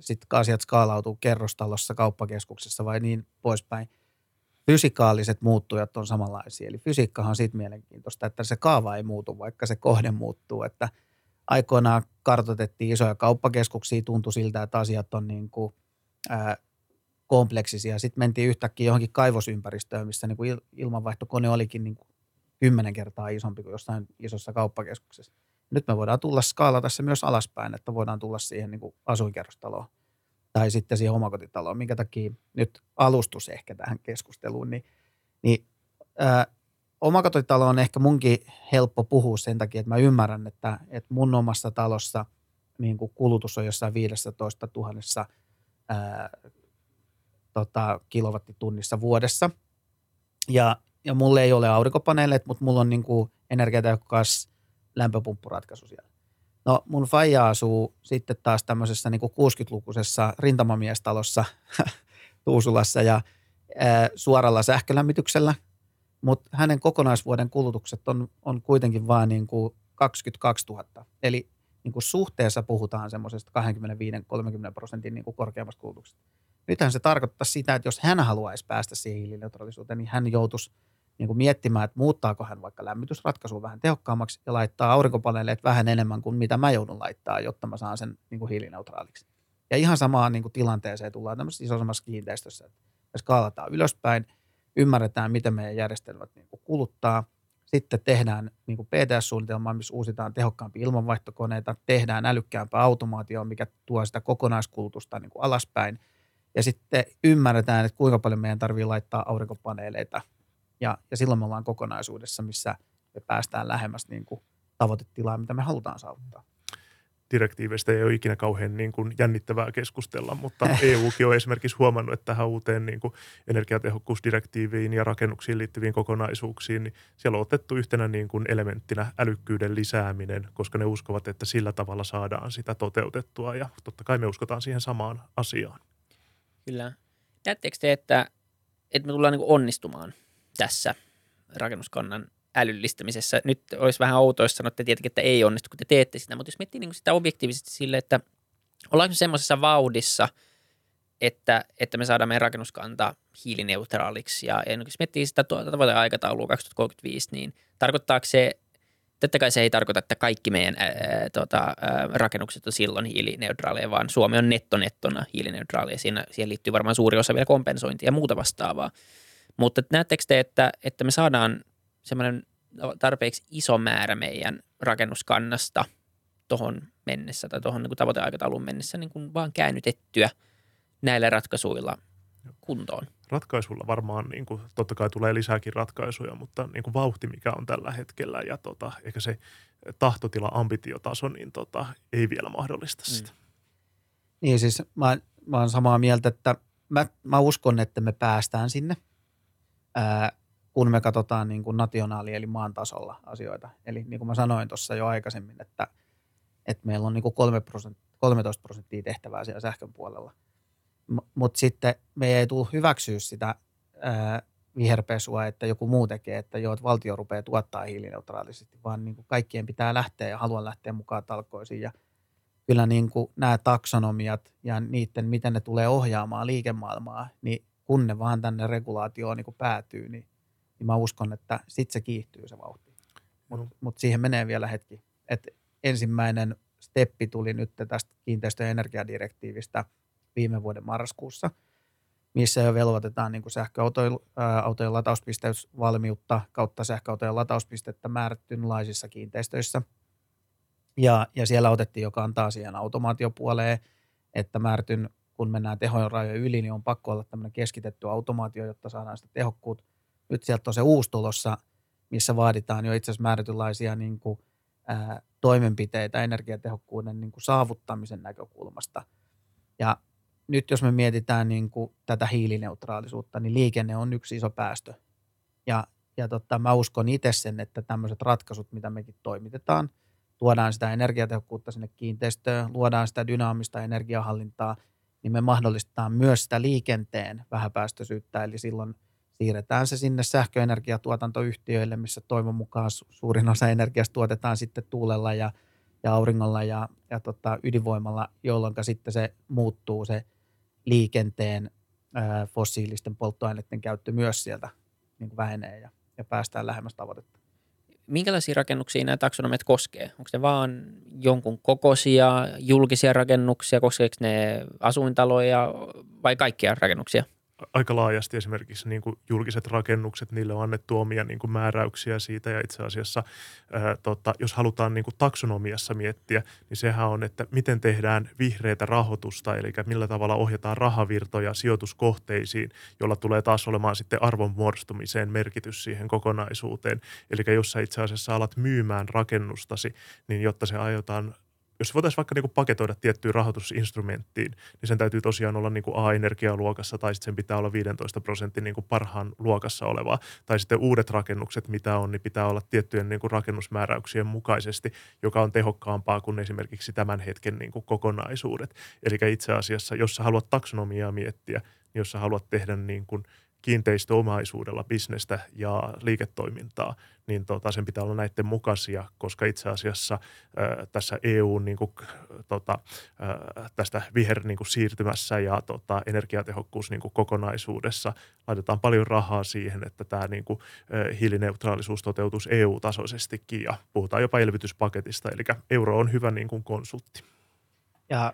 [0.00, 3.88] sitten asiat skaalautuu kerrostalossa, kauppakeskuksessa vai niin poispäin.
[4.66, 9.66] Fysikaaliset muuttujat on samanlaisia, eli fysiikkahan on siitä mielenkiintoista, että se kaava ei muutu, vaikka
[9.66, 10.88] se kohde muuttuu, että
[11.46, 15.74] aikoinaan kartoitettiin isoja kauppakeskuksia, tuntui siltä, että asiat on niin kuin,
[16.28, 16.56] ää,
[17.26, 17.98] kompleksisia.
[17.98, 22.08] Sitten mentiin yhtäkkiä johonkin kaivosympäristöön, missä niin kuin ilmanvaihtokone olikin niin kuin
[22.60, 25.32] kymmenen kertaa isompi kuin jossain isossa kauppakeskuksessa.
[25.72, 29.86] Nyt me voidaan tulla skaala tässä myös alaspäin, että voidaan tulla siihen niin kuin asuinkerrostaloon
[30.52, 34.84] tai sitten siihen omakotitaloon, minkä takia nyt alustus ehkä tähän keskusteluun, niin,
[35.42, 35.66] niin
[36.18, 36.46] ää,
[37.00, 38.38] omakotitalo on ehkä munkin
[38.72, 42.26] helppo puhua sen takia, että mä ymmärrän, että, että mun omassa talossa
[42.78, 45.26] niin kuin kulutus on jossain 15 000
[45.88, 46.30] ää,
[47.54, 49.50] tota, kilowattitunnissa vuodessa.
[50.48, 53.30] Ja, ja mulle ei ole aurinkopaneeleita, mutta mulla on niin kuin
[54.96, 56.08] lämpöpumppuratkaisu siellä.
[56.64, 61.44] No mun faija asuu sitten taas tämmöisessä niin kuin 60-lukuisessa rintamamiestalossa
[62.44, 63.20] Tuusulassa ja
[63.78, 65.54] ää, suoralla sähkölämmityksellä,
[66.20, 70.84] mutta hänen kokonaisvuoden kulutukset on, on kuitenkin vain niin kuin 22 000.
[71.22, 71.48] Eli
[71.84, 73.52] niin kuin suhteessa puhutaan semmoisesta
[74.68, 76.20] 25-30 prosentin niin korkeammasta kulutuksesta.
[76.66, 80.70] Nythän se tarkoittaa sitä, että jos hän haluaisi päästä siihen hiilineutraalisuuteen, niin hän joutuisi
[81.18, 86.22] niin kuin miettimään, että muuttaako hän vaikka lämmitysratkaisua vähän tehokkaammaksi ja laittaa aurinkopaneeleet vähän enemmän
[86.22, 89.26] kuin mitä mä joudun laittaa, jotta mä saan sen niin kuin hiilineutraaliksi.
[89.70, 92.78] Ja ihan samaan niin kuin tilanteeseen tullaan tämmöisessä isommassa kiinteistössä, että
[93.18, 94.26] skaalataan ylöspäin,
[94.76, 97.24] ymmärretään, miten meidän järjestelmät niin kuin kuluttaa,
[97.64, 104.20] sitten tehdään niin kuin PTS-suunnitelmaa, missä uusitaan tehokkaampia ilmanvaihtokoneita, tehdään älykkäämpää automaatioa, mikä tuo sitä
[104.20, 105.98] kokonaiskulutusta niin kuin alaspäin–
[106.54, 110.20] ja sitten ymmärretään, että kuinka paljon meidän tarvii laittaa aurinkopaneeleita.
[110.82, 112.76] Ja, ja silloin me ollaan kokonaisuudessa, missä
[113.14, 114.40] me päästään lähemmäs niin kuin
[114.78, 116.44] tavoitetilaa, mitä me halutaan saavuttaa.
[117.30, 122.24] direktiiveistä ei ole ikinä kauhean niin kuin jännittävää keskustella, mutta EUkin on esimerkiksi huomannut, että
[122.24, 123.12] tähän uuteen niin kuin
[123.48, 130.48] energiatehokkuusdirektiiviin ja rakennuksiin liittyviin kokonaisuuksiin, niin siellä on otettu yhtenä niin kuin elementtinä älykkyyden lisääminen,
[130.54, 134.80] koska ne uskovat, että sillä tavalla saadaan sitä toteutettua ja totta kai me uskotaan siihen
[134.80, 135.80] samaan asiaan.
[136.64, 136.92] Kyllä.
[137.46, 138.26] Näettekö te, että,
[138.90, 140.14] että me tullaan niin onnistumaan
[140.56, 140.94] tässä
[141.56, 143.40] rakennuskannan älyllistämisessä.
[143.44, 146.48] Nyt olisi vähän outoa, jos sanotte tietenkin, että ei onnistu, kun te teette sitä, mutta
[146.48, 148.20] jos miettii niin sitä objektiivisesti sille, että
[148.90, 150.28] ollaanko semmoisessa vauhdissa,
[151.20, 154.46] että, että me saadaan meidän rakennuskanta hiilineutraaliksi.
[154.46, 158.50] Ja, ja jos miettii sitä tavoiteaikataulua 2035, niin tarkoittaako se,
[159.20, 160.90] totta kai se ei tarkoita, että kaikki meidän ää,
[161.32, 166.72] tota, ää, rakennukset on silloin hiilineutraaleja, vaan Suomi on nettonettona hiilineutraali ja siinä, siihen liittyy
[166.72, 168.90] varmaan suuri osa vielä kompensointia ja muuta vastaavaa.
[169.56, 171.64] Mutta näettekö te, että, että me saadaan
[172.02, 172.42] semmoinen
[172.98, 175.84] tarpeeksi iso määrä meidän rakennuskannasta
[176.48, 180.30] tuohon mennessä tai tuohon niin tavoiteaikataulun mennessä niin kuin vaan käännytettyä
[181.02, 181.98] näillä ratkaisuilla
[182.60, 183.06] kuntoon.
[183.30, 187.66] Ratkaisulla varmaan niin kuin, totta kai tulee lisääkin ratkaisuja, mutta niin kuin vauhti, mikä on
[187.66, 189.38] tällä hetkellä ja tota, ehkä se
[189.98, 193.30] tahtotila, ambitiotaso, niin tota, ei vielä mahdollista sitä.
[193.30, 193.36] Mm.
[194.40, 196.54] Niin siis mä, mä oon samaa mieltä, että
[196.88, 198.96] mä, mä uskon, että me päästään sinne.
[199.94, 200.32] Ää,
[200.72, 203.70] kun me katsotaan niin kuin nationaali- eli maan tasolla asioita.
[203.86, 205.86] Eli niin kuin mä sanoin tuossa jo aikaisemmin, että,
[206.66, 210.34] että meillä on niin kuin 3 prosent, 13 prosenttia tehtävää siellä sähkön puolella.
[211.06, 213.54] M- Mutta sitten me ei tule hyväksyä sitä
[214.00, 214.42] ää,
[214.76, 219.26] viherpesua, että joku muu tekee, että joo, että valtio rupeaa tuottaa hiilineutraalisesti, vaan niin kuin
[219.28, 221.80] kaikkien pitää lähteä ja haluan lähteä mukaan talkoisiin.
[221.80, 221.92] Ja
[222.66, 228.18] kyllä niin kuin nämä taksonomiat ja niiden, miten ne tulee ohjaamaan liikemaailmaa, niin kun ne
[228.18, 230.26] vaan tänne regulaatioon niin päätyy, niin
[230.78, 232.92] niin mä uskon, että sitten se kiihtyy se vauhti.
[233.48, 235.02] Mutta mut siihen menee vielä hetki.
[235.28, 235.48] Et
[235.84, 239.84] ensimmäinen steppi tuli nyt tästä kiinteistö- ja energiadirektiivistä
[240.36, 241.50] viime vuoden marraskuussa,
[242.34, 249.82] missä jo velvoitetaan niin sähköautojen latauspisteysvalmiutta kautta sähköautojen latauspistettä määrättynlaisissa kiinteistöissä.
[250.96, 253.78] Ja, ja siellä otettiin jo kantaa siihen automaatiopuoleen,
[254.34, 258.88] että määrätyn, kun mennään tehojen rajojen yli, niin on pakko olla tämmöinen keskitetty automaatio, jotta
[258.88, 259.84] saadaan sitä tehokkuutta
[260.32, 261.58] nyt sieltä on se uusi tulossa,
[262.10, 264.38] missä vaaditaan jo itse asiassa määrätynlaisia niin kuin,
[264.86, 269.02] ää, toimenpiteitä energiatehokkuuden niin kuin saavuttamisen näkökulmasta.
[269.78, 269.96] Ja
[270.48, 274.94] nyt jos me mietitään niin kuin tätä hiilineutraalisuutta, niin liikenne on yksi iso päästö.
[275.66, 279.90] Ja, ja totta, mä uskon itse sen, että tämmöiset ratkaisut, mitä mekin toimitetaan,
[280.38, 284.76] tuodaan sitä energiatehokkuutta sinne kiinteistöön, luodaan sitä dynaamista energiahallintaa,
[285.22, 288.94] niin me mahdollistetaan myös sitä liikenteen vähäpäästöisyyttä, eli silloin–
[289.42, 295.52] siirretään se sinne sähköenergiatuotantoyhtiöille, missä toivon mukaan suurin osa energiasta tuotetaan sitten tuulella ja,
[296.02, 300.24] ja auringolla ja, ja tota, ydinvoimalla, jolloin sitten se muuttuu se
[300.84, 301.70] liikenteen
[302.14, 304.68] ää, fossiilisten polttoaineiden käyttö myös sieltä
[305.18, 307.38] niin kuin vähenee ja, ja päästään lähemmäs tavoitetta.
[308.12, 310.04] Minkälaisia rakennuksia nämä taksonomiat koskee?
[310.04, 310.84] Onko ne vaan
[311.18, 315.74] jonkun kokoisia julkisia rakennuksia, koskeeko ne asuintaloja
[316.22, 317.24] vai kaikkia rakennuksia?
[317.74, 322.50] Aika laajasti esimerkiksi niin kuin julkiset rakennukset, niille on annettu omia niin kuin määräyksiä siitä
[322.50, 323.22] ja itse asiassa
[323.72, 328.86] ää, tota, jos halutaan niin kuin taksonomiassa miettiä, niin sehän on, että miten tehdään vihreitä
[328.86, 335.84] rahoitusta, eli millä tavalla ohjataan rahavirtoja sijoituskohteisiin, jolla tulee taas olemaan sitten arvon muodostumiseen merkitys
[335.84, 337.00] siihen kokonaisuuteen.
[337.30, 339.94] Eli jos sä itse asiassa alat myymään rakennustasi,
[340.28, 341.34] niin jotta se aiotaan
[341.82, 345.96] jos voitaisiin vaikka niin kuin paketoida tiettyyn rahoitusinstrumenttiin, niin sen täytyy tosiaan olla niin kuin
[345.96, 350.18] A-energialuokassa tai sitten sen pitää olla 15 prosentin niin kuin parhaan luokassa olevaa.
[350.46, 355.42] Tai sitten uudet rakennukset, mitä on, niin pitää olla tiettyjen niin kuin rakennusmääräyksien mukaisesti, joka
[355.42, 358.74] on tehokkaampaa kuin esimerkiksi tämän hetken niin kuin kokonaisuudet.
[359.02, 363.22] Eli itse asiassa, jos sä haluat taksonomiaa miettiä, niin jos sä haluat tehdä niin kuin–
[363.62, 366.94] kiinteistöomaisuudella bisnestä ja liiketoimintaa,
[367.26, 370.18] niin tota, sen pitää olla näiden mukaisia, koska itse asiassa
[370.56, 371.92] ää, tässä EU niin kuin,
[372.48, 372.78] tota,
[373.76, 378.12] tästä viher niin kuin, siirtymässä ja tota, energiatehokkuus niin kuin, kokonaisuudessa
[378.46, 380.58] laitetaan paljon rahaa siihen, että tämä niin kuin,
[380.90, 387.22] ää, hiilineutraalisuus toteutus EU-tasoisestikin ja puhutaan jopa elvytyspaketista, eli euro on hyvä niin kuin, konsultti.
[388.10, 388.32] Ja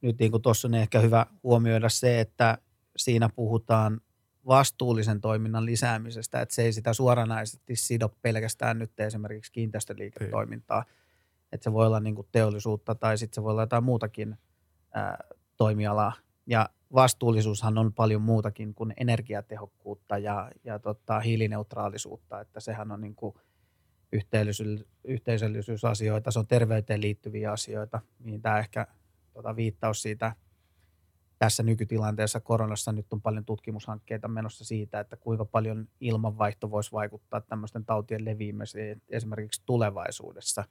[0.00, 2.58] nyt niin tuossa on ehkä hyvä huomioida se, että
[2.96, 4.00] siinä puhutaan
[4.46, 10.84] vastuullisen toiminnan lisäämisestä, että se ei sitä suoranaisesti sido pelkästään nyt esimerkiksi kiinteistöliiketoimintaa,
[11.52, 14.36] että se voi olla niin kuin teollisuutta tai sitten se voi olla jotain muutakin
[14.94, 15.18] ää,
[15.56, 16.12] toimialaa.
[16.46, 23.14] Ja vastuullisuushan on paljon muutakin kuin energiatehokkuutta ja, ja tota, hiilineutraalisuutta, että sehän on niin
[23.14, 23.34] kuin
[25.04, 28.86] yhteisöllisyysasioita, se on terveyteen liittyviä asioita, mihin tämä ehkä
[29.32, 30.36] tota, viittaus siitä
[31.44, 37.40] tässä nykytilanteessa koronassa nyt on paljon tutkimushankkeita menossa siitä, että kuinka paljon ilmanvaihto voisi vaikuttaa
[37.40, 40.64] tämmöisten tautien leviämiseen esimerkiksi tulevaisuudessa.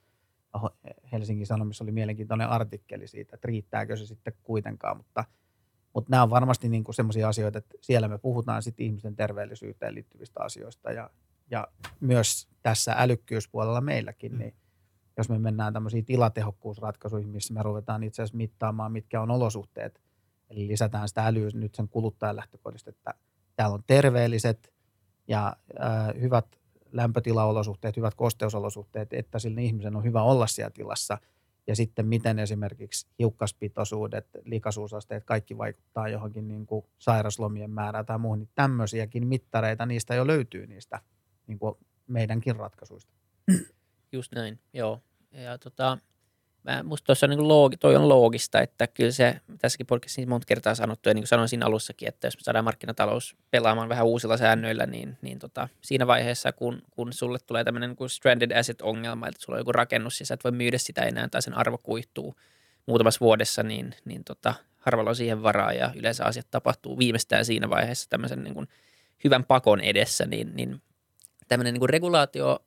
[1.12, 5.26] Helsingin Sanomissa oli mielenkiintoinen artikkeli siitä, että riittääkö se sitten kuitenkaan, mutta,
[5.94, 10.44] mutta nämä on varmasti niin sellaisia asioita, että siellä me puhutaan sitten ihmisten terveellisyyteen liittyvistä
[10.44, 11.10] asioista ja,
[11.52, 11.68] ja
[12.00, 14.38] myös tässä älykkyyspuolella meilläkin, mm.
[14.38, 14.54] niin
[15.18, 20.00] jos me mennään tämmöisiin tilatehokkuusratkaisuihin, missä me ruvetaan itse asiassa mittaamaan, mitkä on olosuhteet–
[20.54, 23.14] Eli lisätään sitä älyä nyt sen kuluttajan lähtökohdista, että
[23.56, 24.74] täällä on terveelliset
[25.28, 26.46] ja äh, hyvät
[26.92, 31.18] lämpötilaolosuhteet, hyvät kosteusolosuhteet, että sillä ihmisen on hyvä olla siellä tilassa.
[31.68, 38.40] Ja sitten miten esimerkiksi hiukkaspitoisuudet, likaisuusasteet, kaikki vaikuttaa johonkin niin kuin sairaslomien määrään tai muuhun.
[38.40, 41.02] Niin tämmöisiäkin mittareita, niistä jo löytyy niistä
[41.48, 41.76] niin kuin
[42.08, 43.14] meidänkin ratkaisuista.
[44.12, 45.02] Just näin, joo.
[45.32, 45.98] Ja tota,
[46.64, 50.30] mä, musta tuossa on niin loogi, toi on loogista, että kyllä se, tässäkin podcastissa niin
[50.30, 53.90] monta kertaa sanottu, ja niin kuin sanoin siinä alussakin, että jos me saadaan markkinatalous pelaamaan
[53.90, 58.52] vähän uusilla säännöillä, niin, niin tota, siinä vaiheessa, kun, kun sulle tulee tämmöinen niin stranded
[58.52, 61.58] asset-ongelma, että sulla on joku rakennus ja sä et voi myydä sitä enää tai sen
[61.58, 62.36] arvo kuihtuu
[62.86, 67.70] muutamassa vuodessa, niin, niin tota, harvalla on siihen varaa ja yleensä asiat tapahtuu viimeistään siinä
[67.70, 68.68] vaiheessa tämmöisen niin kuin
[69.24, 70.82] hyvän pakon edessä, niin, niin
[71.48, 72.60] tämmöinen niin kuin regulaatio,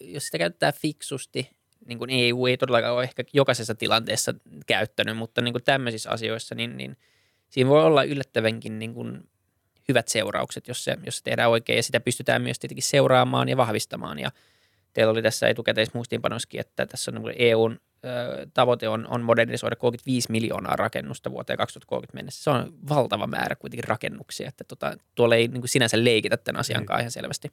[0.00, 1.50] jos sitä käyttää fiksusti,
[1.86, 4.34] niin kuin EU ei todellakaan ole ehkä jokaisessa tilanteessa
[4.66, 6.96] käyttänyt, mutta niin kuin tämmöisissä asioissa, niin, niin
[7.50, 9.28] siinä voi olla yllättävänkin niin kuin
[9.88, 13.56] hyvät seuraukset, jos se, jos se tehdään oikein ja sitä pystytään myös tietenkin seuraamaan ja
[13.56, 14.18] vahvistamaan.
[14.18, 14.30] Ja
[14.92, 20.32] teillä oli tässä etukäteismuistiinpanoskin, että tässä on niin EUn ö, tavoite on, on modernisoida 35
[20.32, 22.42] miljoonaa rakennusta vuoteen 2030 mennessä.
[22.42, 26.86] Se on valtava määrä kuitenkin rakennuksia, että tota, tuolla ei niin sinänsä leikitä tämän asian
[26.86, 27.52] kanssa ihan selvästi.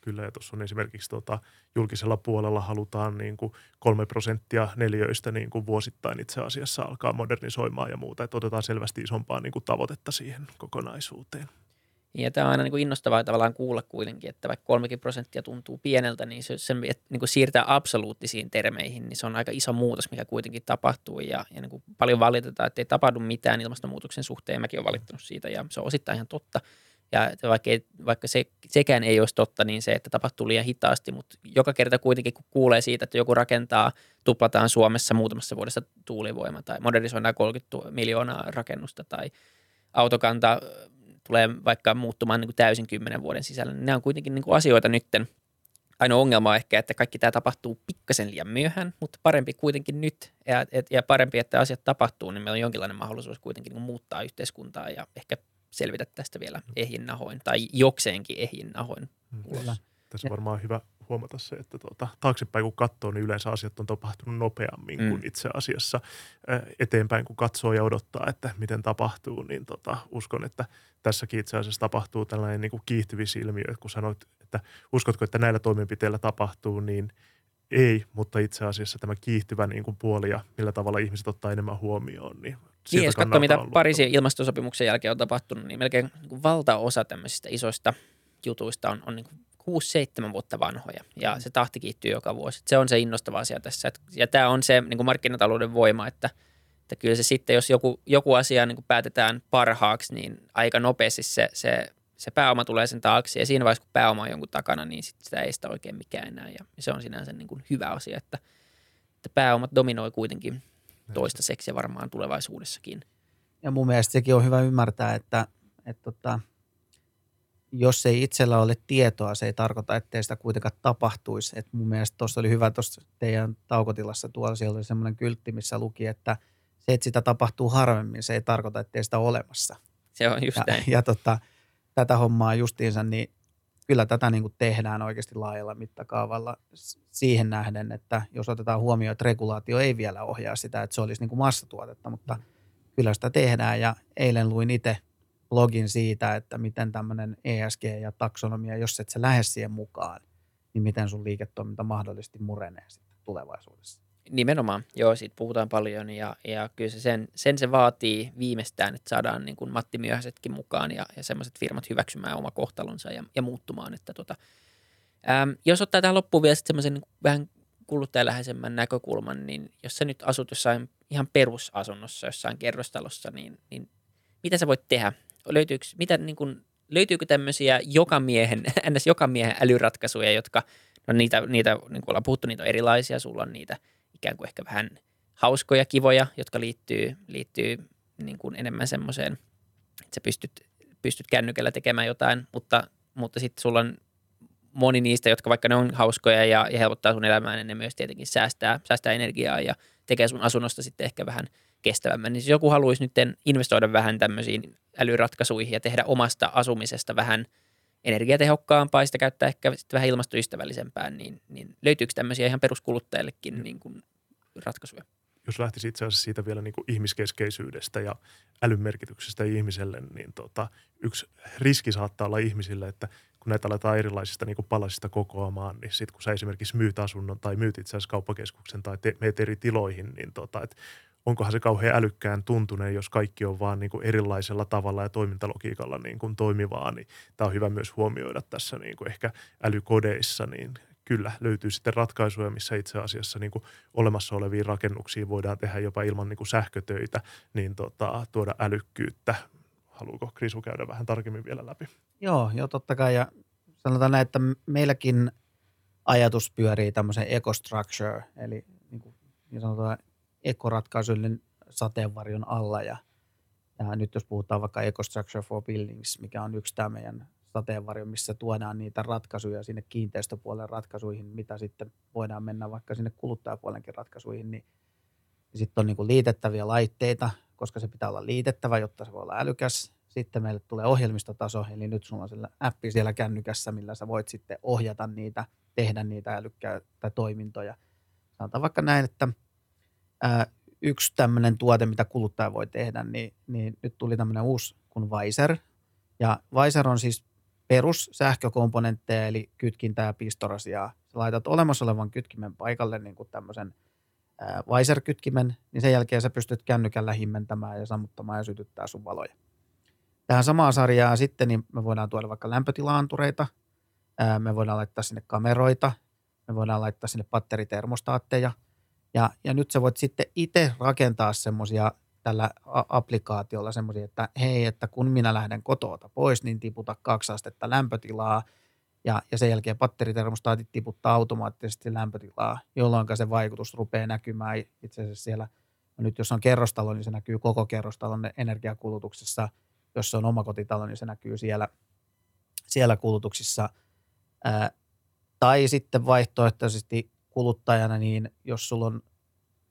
[0.00, 1.38] Kyllä, ja tuossa on esimerkiksi tota,
[1.74, 7.90] julkisella puolella halutaan niin kuin kolme prosenttia neliöistä niin kuin vuosittain itse asiassa alkaa modernisoimaan
[7.90, 11.48] ja muuta, että otetaan selvästi isompaa niin kuin tavoitetta siihen kokonaisuuteen.
[12.14, 15.78] Ja tämä on aina niin kuin innostavaa tavallaan kuulla kuitenkin, että vaikka kolmekin prosenttia tuntuu
[15.78, 20.10] pieneltä, niin se, sen niin kuin siirtää absoluuttisiin termeihin, niin se on aika iso muutos,
[20.10, 21.20] mikä kuitenkin tapahtuu.
[21.20, 24.60] Ja, ja niin kuin paljon valitetaan, että ei tapahdu mitään ilmastonmuutoksen suhteen.
[24.60, 26.60] Mäkin olen valittanut siitä ja se on osittain ihan totta.
[27.12, 27.70] Ja vaikka,
[28.06, 31.98] vaikka se, sekään ei olisi totta, niin se, että tapahtuu liian hitaasti, mutta joka kerta
[31.98, 33.92] kuitenkin kun kuulee siitä, että joku rakentaa,
[34.24, 39.30] tuplataan Suomessa muutamassa vuodessa tuulivoima tai modernisoidaan 30 miljoonaa rakennusta tai
[39.92, 40.60] autokanta
[41.26, 44.56] tulee vaikka muuttumaan niin kuin täysin kymmenen vuoden sisällä, niin nämä on kuitenkin niin kuin
[44.56, 45.28] asioita nytten.
[45.98, 50.32] Ainoa ongelma on ehkä, että kaikki tämä tapahtuu pikkasen liian myöhään, mutta parempi kuitenkin nyt
[50.46, 54.22] ja, et, ja parempi, että asiat tapahtuu, niin meillä on jonkinlainen mahdollisuus kuitenkin niin muuttaa
[54.22, 55.36] yhteiskuntaa ja ehkä
[55.70, 59.42] selvitä tästä vielä ehjin nahoin tai jokseenkin ehjin nahoin mm.
[59.44, 59.82] ulos.
[60.10, 63.86] Tässä on varmaan hyvä huomata se, että tuota, taaksepäin kun katsoo, niin yleensä asiat on
[63.86, 65.08] tapahtunut nopeammin mm.
[65.08, 66.00] kuin itse asiassa
[66.78, 70.64] eteenpäin, kun katsoo ja odottaa, että miten tapahtuu, niin tota, uskon, että
[71.02, 74.60] tässäkin itse asiassa tapahtuu tällainen niin kuin kiihtyvissä ilmiö, kun sanoit, että
[74.92, 77.12] uskotko, että näillä toimenpiteillä tapahtuu, niin
[77.70, 81.80] ei, mutta itse asiassa tämä kiihtyvä niin kuin puoli ja millä tavalla ihmiset ottaa enemmän
[81.80, 82.56] huomioon, niin
[82.92, 87.94] niin, jos katsoo, mitä Pariisin ilmastosopimuksen jälkeen on tapahtunut, niin melkein niin valtaosa tämmöisistä isoista
[88.46, 89.40] jutuista on, on niin kuin
[90.28, 92.62] 6-7 vuotta vanhoja ja se tahti kiittyy joka vuosi.
[92.66, 93.92] Se on se innostava asia tässä.
[94.16, 96.30] Ja tämä on se niin kuin markkinatalouden voima, että,
[96.82, 101.22] että kyllä se sitten, jos joku, joku asia niin kuin päätetään parhaaksi, niin aika nopeasti
[101.22, 103.40] se, se, se pääoma tulee sen taakse.
[103.40, 106.28] Ja siinä vaiheessa, kun pääoma on jonkun takana, niin sit sitä ei sitä oikein mikään
[106.28, 106.48] enää.
[106.48, 108.38] Ja se on sinänsä niin kuin hyvä asia, että,
[109.16, 110.62] että pääomat dominoi kuitenkin
[111.12, 113.00] toistaiseksi ja varmaan tulevaisuudessakin.
[113.62, 115.46] Ja mun mielestä sekin on hyvä ymmärtää, että,
[115.86, 116.40] että tota,
[117.72, 121.58] jos ei itsellä ole tietoa, se ei tarkoita, ettei sitä kuitenkaan tapahtuisi.
[121.58, 125.78] Et mun mielestä tuossa oli hyvä tuossa teidän taukotilassa tuolla, siellä oli semmoinen kyltti, missä
[125.78, 126.36] luki, että
[126.78, 129.76] se, että sitä tapahtuu harvemmin, se ei tarkoita, ettei sitä ole olemassa.
[130.12, 130.84] Se on just ja, näin.
[130.86, 131.38] Ja tota,
[131.94, 133.30] tätä hommaa justiinsa, niin
[133.86, 136.56] kyllä tätä niin kuin tehdään oikeasti laajalla mittakaavalla
[137.10, 141.22] siihen nähden, että jos otetaan huomioon, että regulaatio ei vielä ohjaa sitä, että se olisi
[141.22, 142.38] niin kuin massatuotetta, mutta
[142.96, 144.96] kyllä sitä tehdään ja eilen luin itse
[145.48, 150.20] blogin siitä, että miten tämmöinen ESG ja taksonomia, jos et sä lähde siihen mukaan,
[150.74, 154.09] niin miten sun liiketoiminta mahdollisesti murenee sitten tulevaisuudessa.
[154.30, 159.08] Nimenomaan, joo, siitä puhutaan paljon ja, ja kyllä se sen, sen se vaatii viimeistään, että
[159.08, 163.42] saadaan niin kuin Matti Myöhäsetkin mukaan ja, ja semmoiset firmat hyväksymään oma kohtalonsa ja, ja
[163.42, 163.94] muuttumaan.
[163.94, 164.34] Että tota,
[165.30, 167.50] äm, jos ottaa tähän loppuun vielä semmoisen niin vähän
[167.86, 173.88] kuluttajaläheisemmän näkökulman, niin jos sä nyt asut jossain ihan perusasunnossa, jossain kerrostalossa, niin, niin
[174.42, 175.12] mitä sä voit tehdä?
[175.48, 179.06] Löytyykö, mitä, niin kuin, löytyykö tämmöisiä joka miehen, ns.
[179.06, 180.62] joka miehen älyratkaisuja, jotka–
[181.06, 183.18] No niitä, niitä niin kuin ollaan puhuttu, niitä on erilaisia.
[183.18, 183.76] Sulla on niitä
[184.20, 184.90] ikään kuin ehkä vähän
[185.34, 187.76] hauskoja, kivoja, jotka liittyy, liittyy
[188.18, 190.52] niin kuin enemmän semmoiseen, että sä pystyt,
[191.02, 192.82] pystyt kännykällä tekemään jotain, mutta,
[193.14, 193.96] mutta sitten sulla on
[194.72, 197.94] moni niistä, jotka vaikka ne on hauskoja ja, ja helpottaa sun elämää, niin ne myös
[197.94, 199.74] tietenkin säästää, säästää energiaa ja
[200.06, 201.46] tekee sun asunnosta sitten ehkä vähän
[201.82, 202.32] kestävämmän.
[202.32, 207.46] Niin jos joku haluaisi nyt investoida vähän tämmöisiin älyratkaisuihin ja tehdä omasta asumisesta vähän
[208.04, 213.62] energiatehokkaampaa, sitä käyttää ehkä sitten vähän ilmastoystävällisempään, niin, niin löytyykö tämmöisiä ihan peruskuluttajillekin mm.
[213.62, 214.02] niin kuin
[214.64, 215.04] ratkaisuja?
[215.46, 218.16] Jos lähtisi itse asiassa siitä vielä niin kuin ihmiskeskeisyydestä ja
[218.62, 220.68] älyn merkityksestä ihmiselle, niin tota,
[221.02, 221.26] yksi
[221.58, 223.08] riski saattaa olla ihmisille, että
[223.40, 227.40] kun näitä aletaan erilaisista niin kuin palasista kokoamaan, niin sitten kun sä esimerkiksi myyt asunnon
[227.40, 230.76] tai myyt itse asiassa kauppakeskuksen tai te, meet eri tiloihin, niin tota, et
[231.26, 235.98] onkohan se kauhean älykkään tuntuneen, jos kaikki on vaan niin kuin erilaisella tavalla ja toimintalogiikalla
[235.98, 237.06] niin kuin toimivaa, niin
[237.36, 239.30] tämä on hyvä myös huomioida tässä niin kuin ehkä
[239.62, 243.64] älykodeissa, niin kyllä löytyy sitten ratkaisuja, missä itse asiassa niin kuin
[243.94, 247.20] olemassa oleviin rakennuksiin voidaan tehdä jopa ilman niin kuin sähkötöitä,
[247.54, 249.34] niin tota, tuoda älykkyyttä.
[249.86, 251.84] Haluuko Krisu käydä vähän tarkemmin vielä läpi?
[252.20, 253.14] Joo, joo totta kai.
[253.14, 253.26] Ja
[253.76, 255.30] sanotaan näin, että meilläkin
[256.04, 259.14] ajatus pyörii tämmöisen ecostructure, eli niin, kuin,
[259.50, 259.98] niin sanotaan
[260.42, 262.82] ekoratkaisuillinen sateenvarjon alla.
[262.82, 262.96] Ja,
[263.78, 268.34] ja nyt jos puhutaan vaikka EcoStructure for Buildings, mikä on yksi tämä meidän sateenvarjo, missä
[268.34, 274.64] tuodaan niitä ratkaisuja sinne kiinteistöpuolen ratkaisuihin, mitä sitten voidaan mennä vaikka sinne kuluttajapuolenkin ratkaisuihin, niin
[275.54, 279.92] sitten on niin liitettäviä laitteita, koska se pitää olla liitettävä, jotta se voi olla älykäs.
[280.08, 284.28] Sitten meille tulee ohjelmistotaso, eli nyt sulla on sillä appi siellä kännykässä, millä sä voit
[284.28, 287.76] sitten ohjata niitä, tehdä niitä älykkäitä toimintoja.
[288.38, 289.28] Sanotaan vaikka näin, että
[290.22, 290.46] ää,
[290.82, 295.56] yksi tämmöinen tuote, mitä kuluttaja voi tehdä, niin, niin nyt tuli tämmöinen uusi kuin Viser.
[296.20, 297.24] Ja Viser on siis
[297.68, 300.92] perus sähkökomponentteja, eli kytkintä ja pistorasiaa.
[301.12, 303.74] Sä laitat olemassa olevan kytkimen paikalle niin kuin tämmöisen
[304.66, 309.34] Viser-kytkimen, niin sen jälkeen sä pystyt kännykällä himmentämään ja sammuttamaan ja sytyttää sun valoja.
[310.26, 313.46] Tähän samaan sarjaan sitten niin me voidaan tuoda vaikka lämpötilaantureita,
[314.38, 315.92] me voidaan laittaa sinne kameroita,
[316.48, 318.52] me voidaan laittaa sinne batteritermostaatteja–
[319.14, 321.92] ja, ja nyt sä voit sitten itse rakentaa semmoisia
[322.22, 322.50] tällä
[322.88, 328.42] applikaatiolla semmoisia, että hei, että kun minä lähden kotoota pois, niin tiputa kaksi astetta lämpötilaa
[329.04, 335.24] ja, ja sen jälkeen batteritermostaatit tiputtaa automaattisesti lämpötilaa, jolloin se vaikutus rupeaa näkymään itse asiassa
[335.24, 335.48] siellä.
[335.96, 339.48] No nyt jos on kerrostalo, niin se näkyy koko kerrostalon energiakulutuksessa.
[339.94, 341.68] Jos se on omakotitalo, niin se näkyy siellä,
[342.66, 343.68] siellä kulutuksissa.
[344.44, 344.70] Ää,
[345.40, 347.10] tai sitten vaihtoehtoisesti
[347.40, 349.02] kuluttajana, niin jos sulla on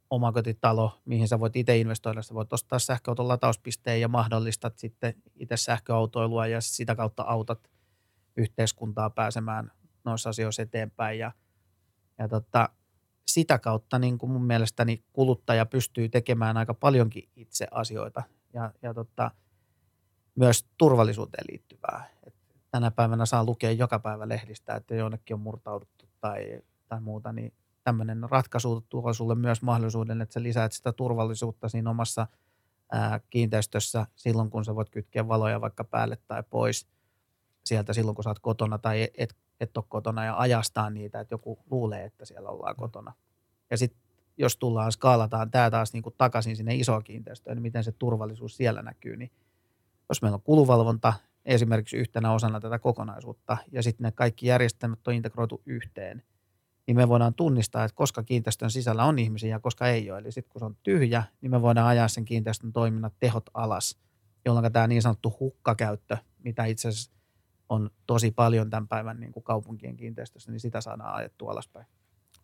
[0.09, 5.57] omakotitalo, mihin sä voit itse investoida, sä voit ostaa sähköauton latauspisteen ja mahdollistat sitten itse
[5.57, 7.70] sähköautoilua ja sitä kautta autat
[8.38, 9.72] yhteiskuntaa pääsemään
[10.05, 11.20] noissa asioissa eteenpäin.
[11.20, 11.32] Ja,
[12.20, 12.70] ja tota,
[13.28, 18.93] sitä kautta niin kuin mun mielestäni kuluttaja pystyy tekemään aika paljonkin itse asioita ja, ja
[18.93, 19.32] tota,
[20.36, 22.09] myös turvallisuuteen liittyvää.
[22.28, 22.36] Et
[22.72, 27.53] tänä päivänä saa lukea joka päivä lehdistä, että jonnekin on murtauduttu tai tai muuta, niin
[27.83, 32.27] tämmöinen ratkaisu tuo sulle myös mahdollisuuden, että sä lisäät sitä turvallisuutta siinä omassa
[32.91, 36.87] ää, kiinteistössä silloin, kun sä voit kytkeä valoja vaikka päälle tai pois
[37.63, 41.33] sieltä silloin, kun sä oot kotona tai et, et ole kotona ja ajastaa niitä, että
[41.33, 43.13] joku luulee, että siellä ollaan kotona.
[43.71, 44.01] Ja sitten
[44.37, 48.57] jos tullaan, skaalataan tämä taas niin kuin takaisin sinne isoon kiinteistöön, niin miten se turvallisuus
[48.57, 49.31] siellä näkyy, niin
[50.09, 51.13] jos meillä on kuluvalvonta
[51.45, 56.23] esimerkiksi yhtenä osana tätä kokonaisuutta ja sitten ne kaikki järjestelmät on integroitu yhteen,
[56.89, 60.19] niin me voidaan tunnistaa, että koska kiinteistön sisällä on ihmisiä ja koska ei ole.
[60.19, 63.99] Eli sitten kun se on tyhjä, niin me voidaan ajaa sen kiinteistön toiminnat tehot alas,
[64.45, 67.11] jolloin tämä niin sanottu hukkakäyttö, mitä itse asiassa
[67.69, 71.85] on tosi paljon tämän päivän niin kuin kaupunkien kiinteistössä, niin sitä saadaan ajettua alaspäin.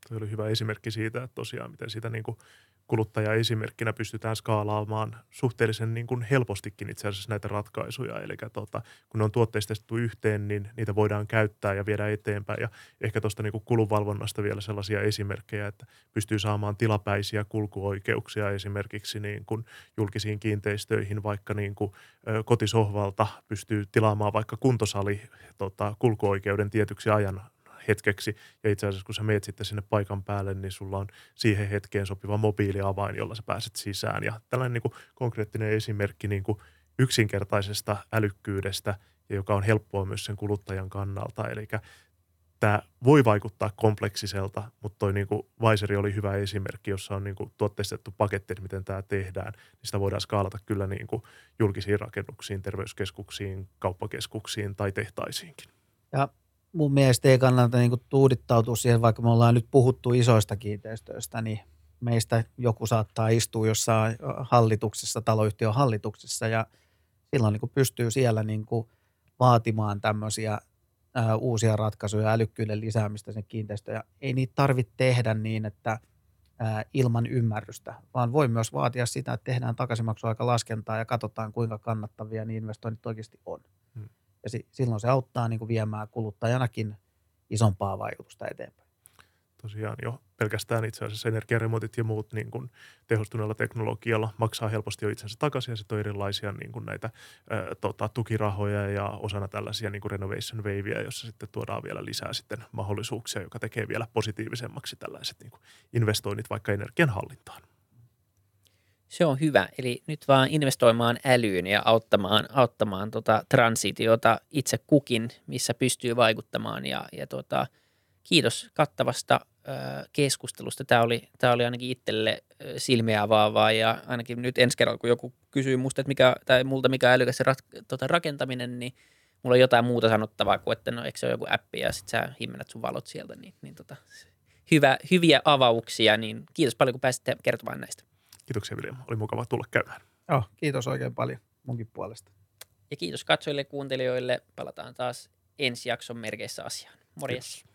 [0.09, 2.37] Tuo oli hyvä esimerkki siitä, että tosiaan miten sitä niin kuin
[2.87, 8.19] kuluttaja-esimerkkinä pystytään skaalaamaan suhteellisen niin kuin helpostikin itse asiassa näitä ratkaisuja.
[8.19, 12.61] Eli tota, kun ne on tuotteistettu yhteen, niin niitä voidaan käyttää ja viedä eteenpäin.
[12.61, 12.69] Ja
[13.01, 19.65] ehkä tuosta niin kulunvalvonnasta vielä sellaisia esimerkkejä, että pystyy saamaan tilapäisiä kulkuoikeuksia esimerkiksi niin kuin
[19.97, 21.91] julkisiin kiinteistöihin, vaikka niin kuin
[22.45, 25.21] kotisohvalta pystyy tilaamaan vaikka kuntosali
[25.57, 27.41] tota, kulkuoikeuden tietyksi ajan
[27.88, 28.36] hetkeksi.
[28.63, 32.05] Ja itse asiassa kun sä meet sitten sinne paikan päälle, niin sulla on siihen hetkeen
[32.05, 34.23] sopiva mobiiliavain, jolla sä pääset sisään.
[34.23, 36.57] Ja tällainen niin kuin konkreettinen esimerkki niin kuin
[36.99, 38.95] yksinkertaisesta älykkyydestä,
[39.29, 41.49] ja joka on helppoa myös sen kuluttajan kannalta.
[41.49, 41.67] Eli
[42.59, 45.27] tämä voi vaikuttaa kompleksiselta, mutta toi niin
[45.61, 49.53] Vaiseri oli hyvä esimerkki, jossa on niin kuin tuotteistettu paketti, että miten tämä tehdään.
[49.53, 51.21] Niin sitä voidaan skaalata kyllä niin kuin
[51.59, 55.69] julkisiin rakennuksiin, terveyskeskuksiin, kauppakeskuksiin tai tehtaisiinkin.
[56.11, 56.27] Ja
[56.76, 61.59] mun mielestä ei kannata niin tuudittautua siihen, vaikka me ollaan nyt puhuttu isoista kiinteistöistä, niin
[61.99, 66.67] meistä joku saattaa istua jossain hallituksessa, taloyhtiön hallituksessa ja
[67.36, 68.65] silloin niin pystyy siellä niin
[69.39, 70.59] vaatimaan tämmöisiä
[71.39, 74.03] uusia ratkaisuja, älykkyyden lisäämistä sen kiinteistöön.
[74.21, 75.99] Ei niitä tarvitse tehdä niin, että
[76.93, 82.45] ilman ymmärrystä, vaan voi myös vaatia sitä, että tehdään takaisinmaksuaika laskentaa ja katsotaan, kuinka kannattavia
[82.45, 83.59] niin investoinnit oikeasti on.
[84.45, 86.95] Ja si- silloin se auttaa niin kuin viemään kuluttajanakin
[87.49, 88.85] isompaa vaikutusta eteenpäin
[89.67, 92.71] tosiaan jo pelkästään itse asiassa energiaremontit ja muut niin kuin
[93.07, 97.75] tehostuneella teknologialla maksaa helposti jo itsensä takaisin ja sitten on erilaisia niin kuin näitä ä,
[97.81, 102.57] tota, tukirahoja ja osana tällaisia niin kuin renovation waveja, jossa sitten tuodaan vielä lisää sitten
[102.71, 105.61] mahdollisuuksia, joka tekee vielä positiivisemmaksi tällaiset niin kuin
[105.93, 107.61] investoinnit vaikka energian hallintaan.
[109.16, 109.68] Se on hyvä.
[109.78, 116.86] Eli nyt vaan investoimaan älyyn ja auttamaan, auttamaan tota transitiota itse kukin, missä pystyy vaikuttamaan.
[116.86, 117.68] Ja, ja tota,
[118.24, 119.39] kiitos kattavasta
[120.13, 120.86] keskustelusta.
[120.86, 122.43] Tämä oli, tämä oli ainakin itselle
[122.78, 126.89] silmiä avaavaa ja ainakin nyt ensi kerralla, kun joku kysyy musta, että mikä, tai multa
[126.89, 127.57] mikä älykäs rat,
[127.88, 128.93] tota, rakentaminen, niin
[129.43, 132.09] mulla on jotain muuta sanottavaa kuin, että no eikö se ole joku appi ja sitten
[132.09, 133.95] sä himmennät sun valot sieltä, niin, niin tota,
[134.72, 138.14] hyvä, hyviä avauksia, niin kiitos paljon kun pääsitte kertomaan näistä.
[138.45, 140.01] Kiitoksia William, oli mukava tulla käymään.
[140.29, 142.31] Joo, kiitos oikein paljon munkin puolesta.
[142.91, 144.43] Ja kiitos katsojille ja kuuntelijoille.
[144.55, 145.29] Palataan taas
[145.59, 146.97] ensi jakson merkeissä asiaan.
[147.15, 147.55] Morjes.
[147.55, 147.73] Kiitos.